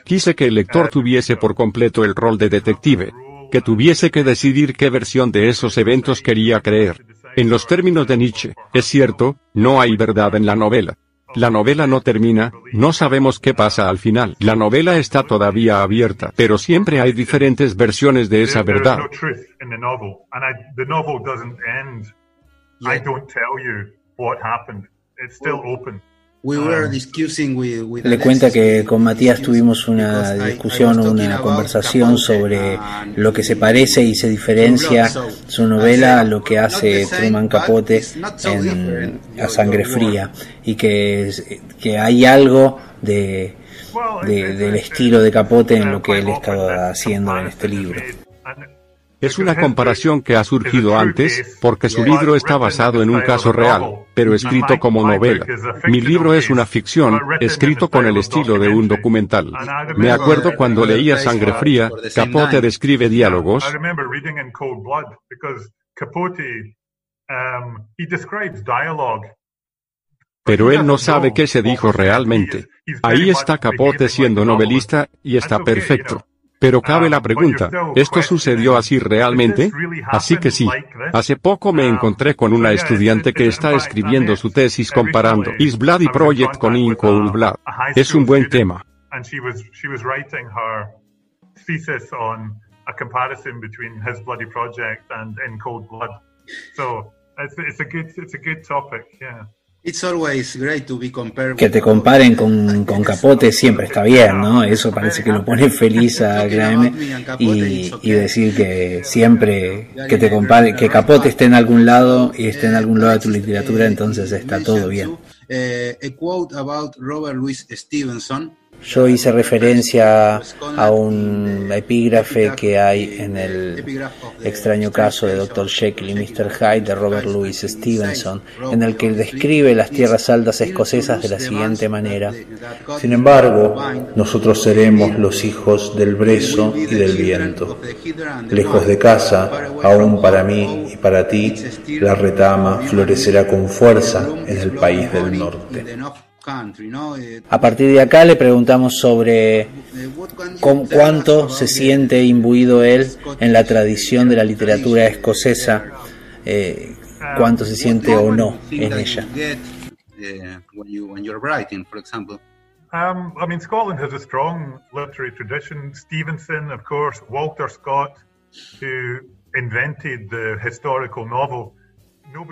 Quise 0.04 0.36
que 0.36 0.46
el 0.46 0.54
lector 0.54 0.86
tuviese 0.88 1.36
por 1.36 1.56
completo 1.56 2.04
el 2.04 2.14
rol 2.14 2.38
de 2.38 2.48
detective, 2.48 3.12
que 3.50 3.60
tuviese 3.60 4.12
que 4.12 4.22
decidir 4.22 4.76
qué 4.76 4.88
versión 4.88 5.32
de 5.32 5.48
esos 5.48 5.76
eventos 5.78 6.22
quería 6.22 6.60
creer. 6.60 7.04
En 7.34 7.50
los 7.50 7.66
términos 7.66 8.06
de 8.06 8.18
Nietzsche, 8.18 8.54
es 8.72 8.84
cierto, 8.84 9.34
no 9.52 9.80
hay 9.80 9.96
verdad 9.96 10.36
en 10.36 10.46
la 10.46 10.54
novela. 10.54 10.96
La 11.34 11.50
novela 11.50 11.86
no 11.86 12.00
termina, 12.00 12.52
no 12.72 12.92
sabemos 12.92 13.38
qué 13.38 13.54
pasa 13.54 13.88
al 13.88 13.98
final. 13.98 14.36
La 14.40 14.56
novela 14.56 14.96
está 14.96 15.24
todavía 15.24 15.82
abierta, 15.82 16.32
pero 16.36 16.58
siempre 16.58 17.00
hay 17.00 17.12
diferentes 17.12 17.76
versiones 17.76 18.30
de 18.30 18.42
esa 18.42 18.62
verdad. 18.62 18.98
We 26.40 26.56
were 26.56 26.88
discussing 26.88 27.56
with, 27.56 27.82
with 27.82 28.04
Le 28.06 28.16
cuenta 28.18 28.50
que 28.52 28.84
con 28.84 29.02
Matías 29.02 29.42
tuvimos 29.42 29.88
una 29.88 30.34
discusión, 30.34 31.00
una 31.00 31.34
about 31.34 31.42
conversación 31.42 32.16
sobre 32.16 32.76
and 32.76 33.18
lo 33.18 33.32
que 33.32 33.42
se 33.42 33.56
parece 33.56 34.02
y 34.02 34.14
se 34.14 34.28
diferencia 34.28 35.10
su 35.48 35.66
novela 35.66 36.20
a 36.20 36.24
lo 36.24 36.44
que 36.44 36.58
hace 36.60 37.06
Truman 37.06 37.48
Capote 37.48 38.04
en 38.44 39.20
A 39.40 39.48
Sangre 39.48 39.84
Fría 39.84 40.30
y 40.64 40.76
que, 40.76 41.32
que 41.80 41.98
hay 41.98 42.24
algo 42.24 42.78
de, 43.02 43.54
de- 44.24 44.54
del 44.54 44.76
estilo 44.76 45.20
de 45.20 45.32
Capote 45.32 45.76
en 45.76 45.90
lo 45.90 46.00
que 46.00 46.18
él 46.18 46.28
estaba 46.28 46.88
haciendo 46.90 47.36
en 47.36 47.48
este 47.48 47.68
libro. 47.68 48.00
Es 49.20 49.38
una 49.38 49.56
comparación 49.56 50.22
que 50.22 50.36
ha 50.36 50.44
surgido 50.44 50.96
antes, 50.96 51.58
porque 51.60 51.88
su 51.88 52.04
libro 52.04 52.36
está 52.36 52.56
basado 52.56 53.02
en 53.02 53.10
un 53.10 53.20
caso 53.22 53.52
real, 53.52 54.06
pero 54.14 54.34
escrito 54.34 54.78
como 54.78 55.06
novela. 55.06 55.44
Mi 55.88 56.00
libro 56.00 56.34
es 56.34 56.50
una 56.50 56.66
ficción, 56.66 57.20
escrito 57.40 57.88
con 57.88 58.06
el 58.06 58.16
estilo 58.16 58.58
de 58.58 58.68
un 58.68 58.86
documental. 58.86 59.52
Me 59.96 60.12
acuerdo 60.12 60.54
cuando 60.56 60.86
leía 60.86 61.16
Sangre 61.16 61.52
Fría, 61.54 61.90
Capote 62.14 62.60
describe 62.60 63.08
diálogos, 63.08 63.64
pero 70.44 70.72
él 70.72 70.86
no 70.86 70.96
sabe 70.96 71.34
qué 71.34 71.46
se 71.46 71.60
dijo 71.60 71.92
realmente. 71.92 72.68
Ahí 73.02 73.30
está 73.30 73.58
Capote 73.58 74.08
siendo 74.08 74.44
novelista, 74.44 75.08
y 75.22 75.36
está 75.36 75.58
perfecto. 75.58 76.27
Pero 76.58 76.82
cabe 76.82 77.08
la 77.08 77.20
pregunta, 77.20 77.70
¿esto 77.94 78.22
sucedió 78.22 78.76
así 78.76 78.98
realmente? 78.98 79.70
Así 80.06 80.38
que 80.38 80.50
sí. 80.50 80.68
Hace 81.12 81.36
poco 81.36 81.72
me 81.72 81.86
encontré 81.86 82.34
con 82.34 82.52
una 82.52 82.72
estudiante 82.72 83.32
que 83.32 83.46
está 83.46 83.72
escribiendo 83.74 84.34
su 84.36 84.50
tesis 84.50 84.90
comparando 84.90 85.52
Is 85.58 85.78
Bloody 85.78 86.08
Project 86.08 86.58
con 86.58 86.76
In 86.76 86.94
Cold 86.94 87.30
Blood. 87.32 87.54
Es 87.94 88.14
un 88.14 88.26
buen 88.26 88.48
tema. 88.48 88.84
It's, 99.88 100.04
always 100.04 100.56
great 100.56 100.86
to 100.86 100.98
be 100.98 101.10
compared 101.10 101.56
Que 101.56 101.68
te 101.68 101.80
comparen 101.80 102.34
con, 102.34 102.84
con 102.90 103.02
Capote 103.02 103.52
siempre 103.52 103.86
está 103.86 104.02
bien, 104.02 104.40
¿no? 104.40 104.62
Eso 104.62 104.90
parece 104.90 105.22
que 105.22 105.32
lo 105.32 105.44
pone 105.44 105.70
feliz 105.70 106.20
a 106.20 106.46
Graeme 106.46 106.92
y, 107.38 107.90
y 108.02 108.10
decir 108.10 108.54
que 108.54 109.02
siempre 109.04 109.90
que 110.08 110.18
te 110.18 110.30
compare, 110.30 110.74
que 110.74 110.88
Capote 110.88 111.28
esté 111.28 111.44
en 111.46 111.54
algún 111.54 111.86
lado 111.86 112.32
y 112.36 112.46
esté 112.46 112.66
en 112.66 112.74
algún 112.74 113.00
lado 113.00 113.12
de 113.12 113.18
tu 113.20 113.30
literatura, 113.30 113.86
entonces 113.86 114.30
está 114.32 114.62
todo 114.62 114.88
bien. 114.88 115.16
Eh, 115.48 115.96
a 116.02 116.16
quote 116.16 116.54
about 116.54 116.94
Robert 116.98 117.36
Louis 117.36 117.66
Stevenson. 117.70 118.57
Yo 118.84 119.08
hice 119.08 119.32
referencia 119.32 120.40
a 120.76 120.90
un 120.90 121.70
epígrafe 121.72 122.52
que 122.56 122.78
hay 122.78 123.18
en 123.20 123.36
el 123.36 123.84
extraño 124.42 124.90
caso 124.90 125.26
de 125.26 125.34
Dr. 125.34 125.68
Jekyll 125.68 126.10
y 126.10 126.14
Mr. 126.14 126.50
Hyde 126.50 126.80
de 126.80 126.94
Robert 126.94 127.26
Louis 127.26 127.58
Stevenson, 127.60 128.40
en 128.72 128.82
el 128.82 128.96
que 128.96 129.10
describe 129.12 129.74
las 129.74 129.90
tierras 129.90 130.30
altas 130.30 130.60
escocesas 130.60 131.22
de 131.22 131.28
la 131.28 131.40
siguiente 131.40 131.88
manera. 131.88 132.32
Sin 133.00 133.12
embargo, 133.12 133.76
nosotros 134.14 134.62
seremos 134.62 135.18
los 135.18 135.44
hijos 135.44 135.96
del 135.96 136.14
brezo 136.14 136.72
y 136.76 136.86
del 136.86 137.16
viento. 137.16 137.78
Lejos 138.48 138.86
de 138.86 138.98
casa, 138.98 139.50
aún 139.82 140.22
para 140.22 140.44
mí 140.44 140.88
y 140.92 140.96
para 140.96 141.26
ti, 141.26 141.54
la 142.00 142.14
retama 142.14 142.78
florecerá 142.78 143.46
con 143.46 143.68
fuerza 143.68 144.28
en 144.46 144.58
el 144.58 144.72
país 144.72 145.12
del 145.12 145.38
norte. 145.38 145.84
A 147.50 147.60
partir 147.60 147.92
de 147.92 148.00
acá 148.00 148.24
le 148.24 148.36
preguntamos 148.36 148.98
sobre 148.98 149.68
con 150.60 150.86
cuánto 150.86 151.48
se 151.48 151.66
siente 151.66 152.22
imbuido 152.22 152.82
él 152.82 153.06
en 153.40 153.52
la 153.52 153.64
tradición 153.64 154.28
de 154.28 154.36
la 154.36 154.44
literatura 154.44 155.06
escocesa, 155.06 155.84
eh, 156.44 156.94
cuánto 157.36 157.64
se 157.64 157.76
siente 157.76 158.16
o 158.16 158.34
no 158.34 158.58
en 158.70 158.92
ella. 158.92 159.26
Um, 162.90 163.34
I 163.36 163.46
mean 163.46 163.60
Scotland 163.60 164.00
has 164.00 164.14
a 164.14 164.18
strong 164.18 164.80
literary 164.94 165.30
tradition 165.32 165.94
Stevenson 165.94 166.72
of 166.72 166.84
course 166.84 167.20
Walter 167.28 167.68
Scott 167.68 168.16
who 168.80 169.20
invented 169.54 170.30
the 170.30 170.56
historical 170.64 171.28
novel 171.28 171.74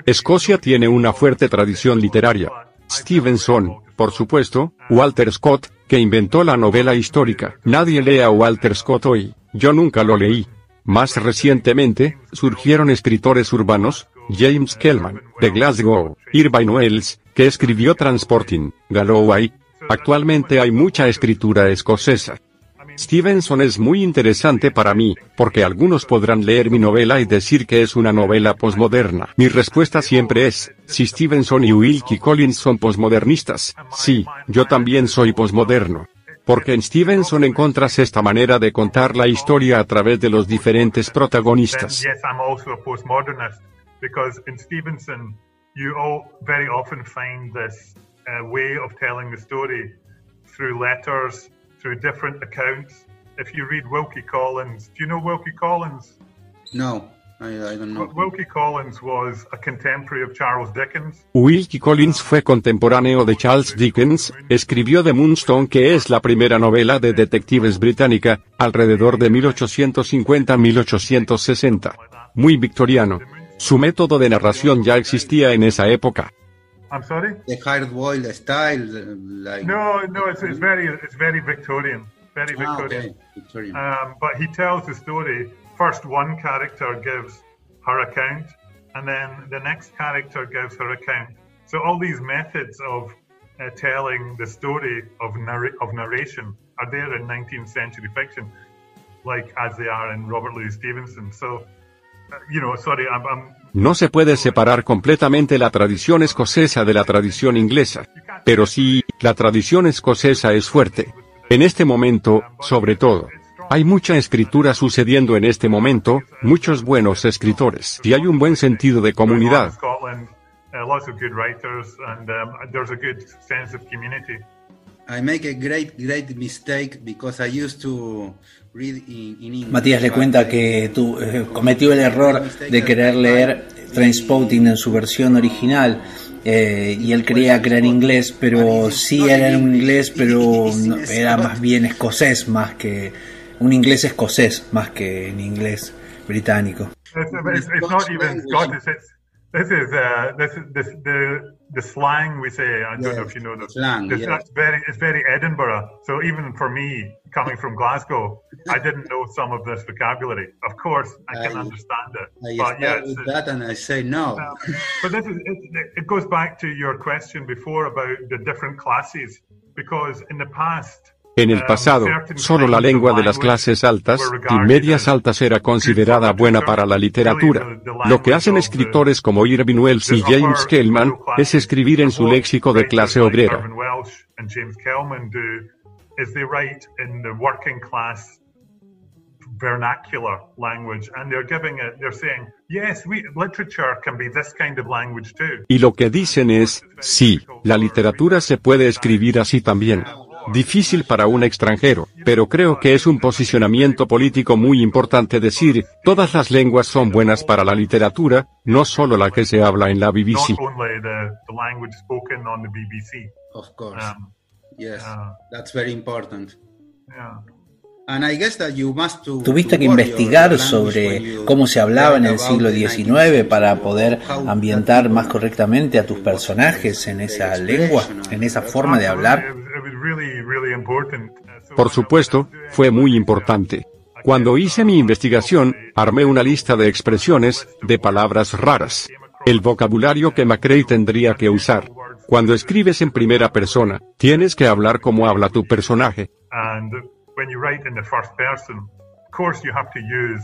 Escocia 0.06 0.58
tiene 0.58 0.88
una 0.88 1.12
fuerte 1.12 1.48
tradición 1.48 2.00
literaria. 2.00 2.50
Stevenson, 2.90 3.78
por 3.96 4.12
supuesto, 4.12 4.72
Walter 4.90 5.32
Scott, 5.32 5.68
que 5.88 5.98
inventó 5.98 6.44
la 6.44 6.56
novela 6.56 6.94
histórica. 6.94 7.56
Nadie 7.64 8.02
lee 8.02 8.20
a 8.20 8.30
Walter 8.30 8.74
Scott 8.74 9.06
hoy, 9.06 9.34
yo 9.52 9.72
nunca 9.72 10.04
lo 10.04 10.16
leí. 10.16 10.46
Más 10.84 11.16
recientemente, 11.16 12.18
surgieron 12.32 12.90
escritores 12.90 13.52
urbanos, 13.52 14.08
James 14.28 14.76
Kellman, 14.76 15.22
de 15.40 15.50
Glasgow, 15.50 16.16
Irvine 16.32 16.70
Wells, 16.70 17.20
que 17.34 17.46
escribió 17.46 17.94
Transporting, 17.94 18.70
Galloway. 18.88 19.52
Actualmente 19.88 20.60
hay 20.60 20.70
mucha 20.70 21.08
escritura 21.08 21.68
escocesa. 21.68 22.40
Stevenson 22.98 23.60
es 23.60 23.78
muy 23.78 24.02
interesante 24.02 24.70
para 24.70 24.94
mí, 24.94 25.14
porque 25.36 25.64
algunos 25.64 26.06
podrán 26.06 26.44
leer 26.44 26.70
mi 26.70 26.78
novela 26.78 27.20
y 27.20 27.24
decir 27.24 27.66
que 27.66 27.82
es 27.82 27.94
una 27.96 28.12
novela 28.12 28.54
posmoderna. 28.54 29.28
Mi 29.36 29.48
respuesta 29.48 30.02
siempre 30.02 30.46
es, 30.46 30.72
si 30.86 31.06
Stevenson 31.06 31.64
y 31.64 31.72
Wilkie 31.72 32.18
Collins 32.18 32.56
son 32.56 32.78
posmodernistas, 32.78 33.74
sí, 33.92 34.26
yo 34.46 34.64
también 34.64 35.08
soy 35.08 35.32
posmoderno. 35.32 36.08
Porque 36.44 36.74
en 36.74 36.82
Stevenson 36.82 37.44
encontras 37.44 37.98
esta 37.98 38.22
manera 38.22 38.58
de 38.58 38.72
contar 38.72 39.16
la 39.16 39.26
historia 39.26 39.80
a 39.80 39.84
través 39.84 40.20
de 40.20 40.30
los 40.30 40.46
diferentes 40.46 41.10
protagonistas. 41.10 42.04
through 50.56 50.78
letters 50.78 51.50
through 51.80 51.96
different 52.00 52.42
accounts 52.42 53.04
if 53.38 53.52
you 53.54 53.66
read 53.70 53.84
Wilkie 53.90 54.22
Collins 54.22 54.90
do 54.94 55.04
you 55.04 55.06
know 55.06 55.18
Wilkie 55.18 55.52
Collins 55.52 56.14
No, 56.72 57.10
I, 57.38 57.48
I 57.48 57.76
don't 57.76 57.92
know. 57.94 58.06
Wilkie 58.14 58.44
Collins 58.46 59.00
was 59.02 59.46
a 59.52 59.58
contemporary 59.58 60.22
of 60.24 60.32
Charles 60.34 60.72
Dickens 60.72 61.24
Wilkie 61.34 61.78
Collins 61.78 62.20
fue 62.22 62.42
contemporáneo 62.42 63.24
de 63.24 63.36
Charles 63.36 63.76
Dickens, 63.76 64.32
escribió 64.48 65.04
The 65.04 65.12
Moonstone 65.12 65.68
que 65.68 65.94
es 65.94 66.10
la 66.10 66.20
primera 66.20 66.58
novela 66.58 66.98
de 66.98 67.12
detectives 67.12 67.78
británica, 67.78 68.40
alrededor 68.58 69.18
de 69.18 69.30
1850-1860. 69.30 71.94
Muy 72.34 72.56
victoriano. 72.56 73.20
Su 73.58 73.78
método 73.78 74.18
de 74.18 74.28
narración 74.28 74.82
ya 74.82 74.96
existía 74.96 75.52
en 75.52 75.62
esa 75.62 75.86
época. 75.88 76.32
I'm 76.90 77.02
sorry 77.02 77.34
The 77.46 77.56
hard 77.56 77.92
boiled 77.92 78.26
style, 78.34 78.78
like. 79.48 79.64
no 79.66 80.00
no 80.16 80.26
it's, 80.26 80.42
it's 80.42 80.58
very 80.58 80.86
it's 81.04 81.14
very 81.14 81.40
Victorian 81.40 82.06
very 82.34 82.54
Ah, 82.58 82.76
Victorian 82.76 83.10
okay. 83.10 83.14
Victorian. 83.34 83.76
Um, 83.76 84.14
but 84.20 84.36
he 84.36 84.46
tells 84.46 84.86
the 84.86 84.94
story. 84.94 85.50
First, 85.78 86.04
one 86.04 86.38
character 86.46 87.00
gives 87.10 87.42
her 87.86 88.00
account, 88.00 88.46
and 88.94 89.08
then 89.08 89.28
the 89.50 89.58
next 89.60 89.96
character 89.96 90.44
gives 90.44 90.76
her 90.76 90.90
account, 90.92 91.30
So 91.70 91.76
all 91.82 91.98
these 91.98 92.20
methods 92.20 92.78
of 92.94 93.02
uh, 93.58 93.70
telling 93.76 94.36
the 94.38 94.46
story 94.46 95.02
of, 95.24 95.34
narr- 95.36 95.76
of 95.80 95.88
narration 95.94 96.54
are 96.78 96.90
there 96.90 97.10
in 97.16 97.22
19th 97.26 97.68
century 97.70 98.10
fiction, 98.14 98.52
like 99.24 99.48
as 99.56 99.76
they 99.78 99.88
are 99.88 100.12
in 100.12 100.26
Robert 100.28 100.52
Louis 100.54 100.72
Stevenson. 100.74 101.32
So, 101.32 101.48
uh, 102.32 102.38
you 102.50 102.60
know, 102.60 102.76
sorry, 102.76 103.08
I'm, 103.08 103.26
I'm 103.26 103.55
No 103.72 103.94
se 103.94 104.08
puede 104.08 104.36
separar 104.36 104.84
completamente 104.84 105.58
la 105.58 105.70
tradición 105.70 106.22
escocesa 106.22 106.84
de 106.84 106.94
la 106.94 107.04
tradición 107.04 107.56
inglesa. 107.56 108.06
Pero 108.44 108.66
sí, 108.66 109.04
la 109.20 109.34
tradición 109.34 109.86
escocesa 109.86 110.52
es 110.52 110.68
fuerte. 110.68 111.14
En 111.50 111.62
este 111.62 111.84
momento, 111.84 112.42
sobre 112.60 112.96
todo. 112.96 113.28
Hay 113.68 113.84
mucha 113.84 114.16
escritura 114.16 114.74
sucediendo 114.74 115.36
en 115.36 115.44
este 115.44 115.68
momento, 115.68 116.22
muchos 116.42 116.84
buenos 116.84 117.24
escritores, 117.24 118.00
y 118.04 118.14
hay 118.14 118.26
un 118.26 118.38
buen 118.38 118.54
sentido 118.54 119.00
de 119.00 119.12
comunidad. 119.12 119.72
I 125.08 125.20
make 125.20 125.44
a 125.44 125.52
great, 125.52 125.96
great 125.96 126.36
mistake 126.36 127.04
because 127.04 127.40
I 127.40 127.46
used 127.46 127.80
to 127.82 128.34
Matías 129.70 130.02
le 130.02 130.10
cuenta 130.10 130.48
que 130.48 130.90
tú, 130.94 131.18
eh, 131.20 131.46
cometió 131.52 131.92
el 131.92 132.00
error 132.00 132.42
de 132.70 132.82
querer 132.84 133.14
leer 133.14 133.68
Trainspotting 133.94 134.66
en 134.66 134.76
su 134.76 134.92
versión 134.92 135.36
original 135.36 136.02
eh, 136.44 136.96
y 137.00 137.12
él 137.12 137.24
creía 137.24 137.60
que 137.62 137.70
era 137.70 137.78
en 137.78 137.86
inglés, 137.86 138.34
pero 138.38 138.90
sí 138.90 139.28
era 139.28 139.48
en 139.50 139.74
inglés, 139.74 140.12
pero 140.14 140.70
no- 140.76 140.96
era 140.98 141.36
más 141.36 141.60
bien 141.60 141.86
escocés 141.86 142.46
más 142.48 142.74
que 142.74 143.12
un 143.58 143.72
inglés 143.72 144.04
escocés 144.04 144.64
más 144.72 144.90
que 144.90 145.28
en 145.30 145.40
inglés 145.40 145.92
británico. 146.28 146.90
It's, 147.16 147.32
it's, 147.32 147.68
it's 147.74 147.90
not 147.90 148.04
even 148.10 148.42
Scottish. 148.42 149.15
This 149.52 149.70
is 149.70 149.92
uh, 149.92 150.32
this 150.36 150.52
is 150.52 150.64
this, 150.74 150.86
the 151.04 151.54
the 151.72 151.80
slang 151.82 152.40
we 152.40 152.50
say. 152.50 152.82
I 152.84 152.96
don't 152.96 153.16
know 153.16 153.22
if 153.22 153.34
you 153.34 153.40
know 153.40 153.56
the 153.56 153.68
slang, 153.68 154.10
It's, 154.10 154.20
yes. 154.20 154.28
that's 154.28 154.50
very 154.50 154.82
it's 154.86 154.98
very 154.98 155.24
Edinburgh. 155.26 156.00
So 156.04 156.22
even 156.22 156.52
for 156.56 156.68
me, 156.68 157.14
coming 157.32 157.56
from 157.56 157.74
Glasgow, 157.76 158.42
I 158.68 158.78
didn't 158.78 159.08
know 159.08 159.24
some 159.34 159.52
of 159.52 159.64
this 159.64 159.82
vocabulary. 159.84 160.48
Of 160.68 160.76
course, 160.76 161.10
I 161.28 161.34
can 161.46 161.56
I- 161.56 161.60
understand 161.60 162.10
it, 162.22 162.28
I 162.44 162.56
but 162.56 162.80
yeah, 162.80 162.88
start 162.90 163.04
it's, 163.04 163.16
with 163.18 163.26
that 163.26 163.48
and 163.48 163.62
I 163.64 163.74
say 163.74 164.02
no. 164.02 164.36
but 165.02 165.12
this 165.12 165.24
is 165.26 165.36
it, 165.44 165.58
it 165.96 166.06
goes 166.06 166.26
back 166.26 166.58
to 166.60 166.68
your 166.68 166.98
question 166.98 167.46
before 167.46 167.86
about 167.86 168.16
the 168.28 168.38
different 168.38 168.78
classes 168.78 169.40
because 169.74 170.22
in 170.30 170.38
the 170.38 170.46
past. 170.46 171.12
En 171.38 171.50
el 171.50 171.64
pasado, 171.66 172.06
solo 172.36 172.66
la 172.66 172.80
lengua 172.80 173.12
de 173.12 173.22
las 173.22 173.38
clases 173.38 173.84
altas 173.84 174.22
y 174.48 174.54
medias 174.60 175.02
as 175.02 175.08
altas 175.08 175.42
era 175.42 175.60
considerada 175.60 176.32
buena 176.32 176.62
para 176.62 176.86
la 176.86 176.96
literatura. 176.96 177.78
Lo 178.06 178.22
que 178.22 178.32
hacen 178.32 178.56
escritores 178.56 179.20
como 179.20 179.44
Irving 179.44 179.76
Welsh 179.76 180.14
y 180.14 180.22
James 180.22 180.64
Kellman 180.64 181.12
es 181.36 181.54
escribir 181.54 182.00
en 182.00 182.10
su 182.10 182.26
léxico 182.26 182.72
de 182.72 182.86
clase 182.86 183.20
obrera. 183.20 183.60
Kelman 184.82 185.30
vernacular 189.58 190.40
language 190.58 191.08
and 191.16 191.30
they're 191.30 191.46
giving 191.46 191.78
it 191.78 191.98
they're 191.98 192.12
saying 192.12 192.46
yes 192.68 193.06
we 193.06 193.22
literature 193.36 193.96
can 194.04 194.18
be 194.18 194.28
this 194.28 194.52
kind 194.52 194.78
of 194.78 194.86
language 194.86 195.32
too 195.34 195.64
Y 195.68 195.78
lo 195.78 195.92
que 195.92 196.10
dicen 196.10 196.50
es, 196.50 196.82
sí, 197.00 197.40
la 197.62 197.78
literatura 197.78 198.40
se 198.40 198.58
puede 198.58 198.88
escribir 198.88 199.38
así 199.38 199.60
también. 199.60 200.04
Difícil 200.52 201.04
para 201.04 201.26
un 201.26 201.42
extranjero, 201.42 202.08
pero 202.24 202.48
creo 202.48 202.78
que 202.78 202.94
es 202.94 203.06
un 203.06 203.18
posicionamiento 203.18 204.06
político 204.06 204.56
muy 204.56 204.80
importante 204.82 205.40
decir, 205.40 205.84
todas 206.04 206.34
las 206.34 206.50
lenguas 206.50 206.86
son 206.86 207.10
buenas 207.10 207.44
para 207.44 207.64
la 207.64 207.74
literatura, 207.74 208.48
no 208.64 208.84
solo 208.84 209.16
la 209.16 209.30
que 209.30 209.44
se 209.44 209.62
habla 209.62 209.90
en 209.90 210.00
la 210.00 210.10
BBC. 210.10 210.50
not 210.50 210.58
only 210.60 211.00
the, 211.02 211.30
the 211.48 211.54
language 211.54 211.92
spoken 211.98 212.46
on 212.46 212.62
the 212.62 212.68
BBC 212.68 213.30
Of 213.54 213.74
course. 213.76 214.04
um, 214.04 214.32
yes, 214.78 215.02
uh, 215.04 215.32
that's 215.50 215.72
very 215.72 215.92
important. 215.92 216.56
Tuviste 219.44 219.78
que 219.78 219.84
investigar 219.84 220.56
sobre 220.58 221.44
cómo 221.44 221.66
se 221.66 221.80
hablaba 221.80 222.16
en 222.16 222.26
el 222.26 222.34
about 222.34 222.46
siglo 222.48 222.70
XIX 222.70 223.44
para 223.48 223.80
poder 223.80 224.20
ambientar 224.46 225.10
más 225.10 225.26
correctamente 225.26 225.98
a 225.98 226.06
tus 226.06 226.20
personajes 226.20 227.04
en 227.08 227.20
esa 227.20 227.56
lengua, 227.56 228.04
en 228.30 228.44
esa 228.44 228.62
forma 228.62 229.00
de 229.00 229.08
hablar. 229.08 229.54
Por 231.74 231.90
supuesto, 231.90 232.48
fue 232.70 232.92
muy 232.92 233.16
importante. 233.16 233.86
Cuando 234.22 234.56
hice 234.56 234.84
mi 234.84 234.98
investigación, 234.98 235.74
armé 235.96 236.24
una 236.24 236.44
lista 236.44 236.76
de 236.76 236.86
expresiones, 236.86 237.68
de 237.82 237.98
palabras 237.98 238.52
raras. 238.52 239.08
El 239.44 239.60
vocabulario 239.60 240.32
que 240.32 240.44
McCrae 240.44 240.84
tendría 240.84 241.34
que 241.34 241.50
usar. 241.50 241.90
Cuando 242.28 242.54
escribes 242.54 243.02
en 243.02 243.10
primera 243.10 243.52
persona, 243.52 244.00
tienes 244.16 244.54
que 244.54 244.68
hablar 244.68 245.00
como 245.00 245.28
habla 245.28 245.48
tu 245.48 245.64
personaje. 245.64 246.30
When 247.36 247.50
you 247.50 247.58
write 247.58 247.86
in 247.86 247.94
the 247.94 248.02
first 248.02 248.30
person, 248.36 248.76
of 249.26 249.30
course, 249.30 249.62
you 249.62 249.72
have 249.72 249.90
to 249.92 250.00
use 250.00 250.42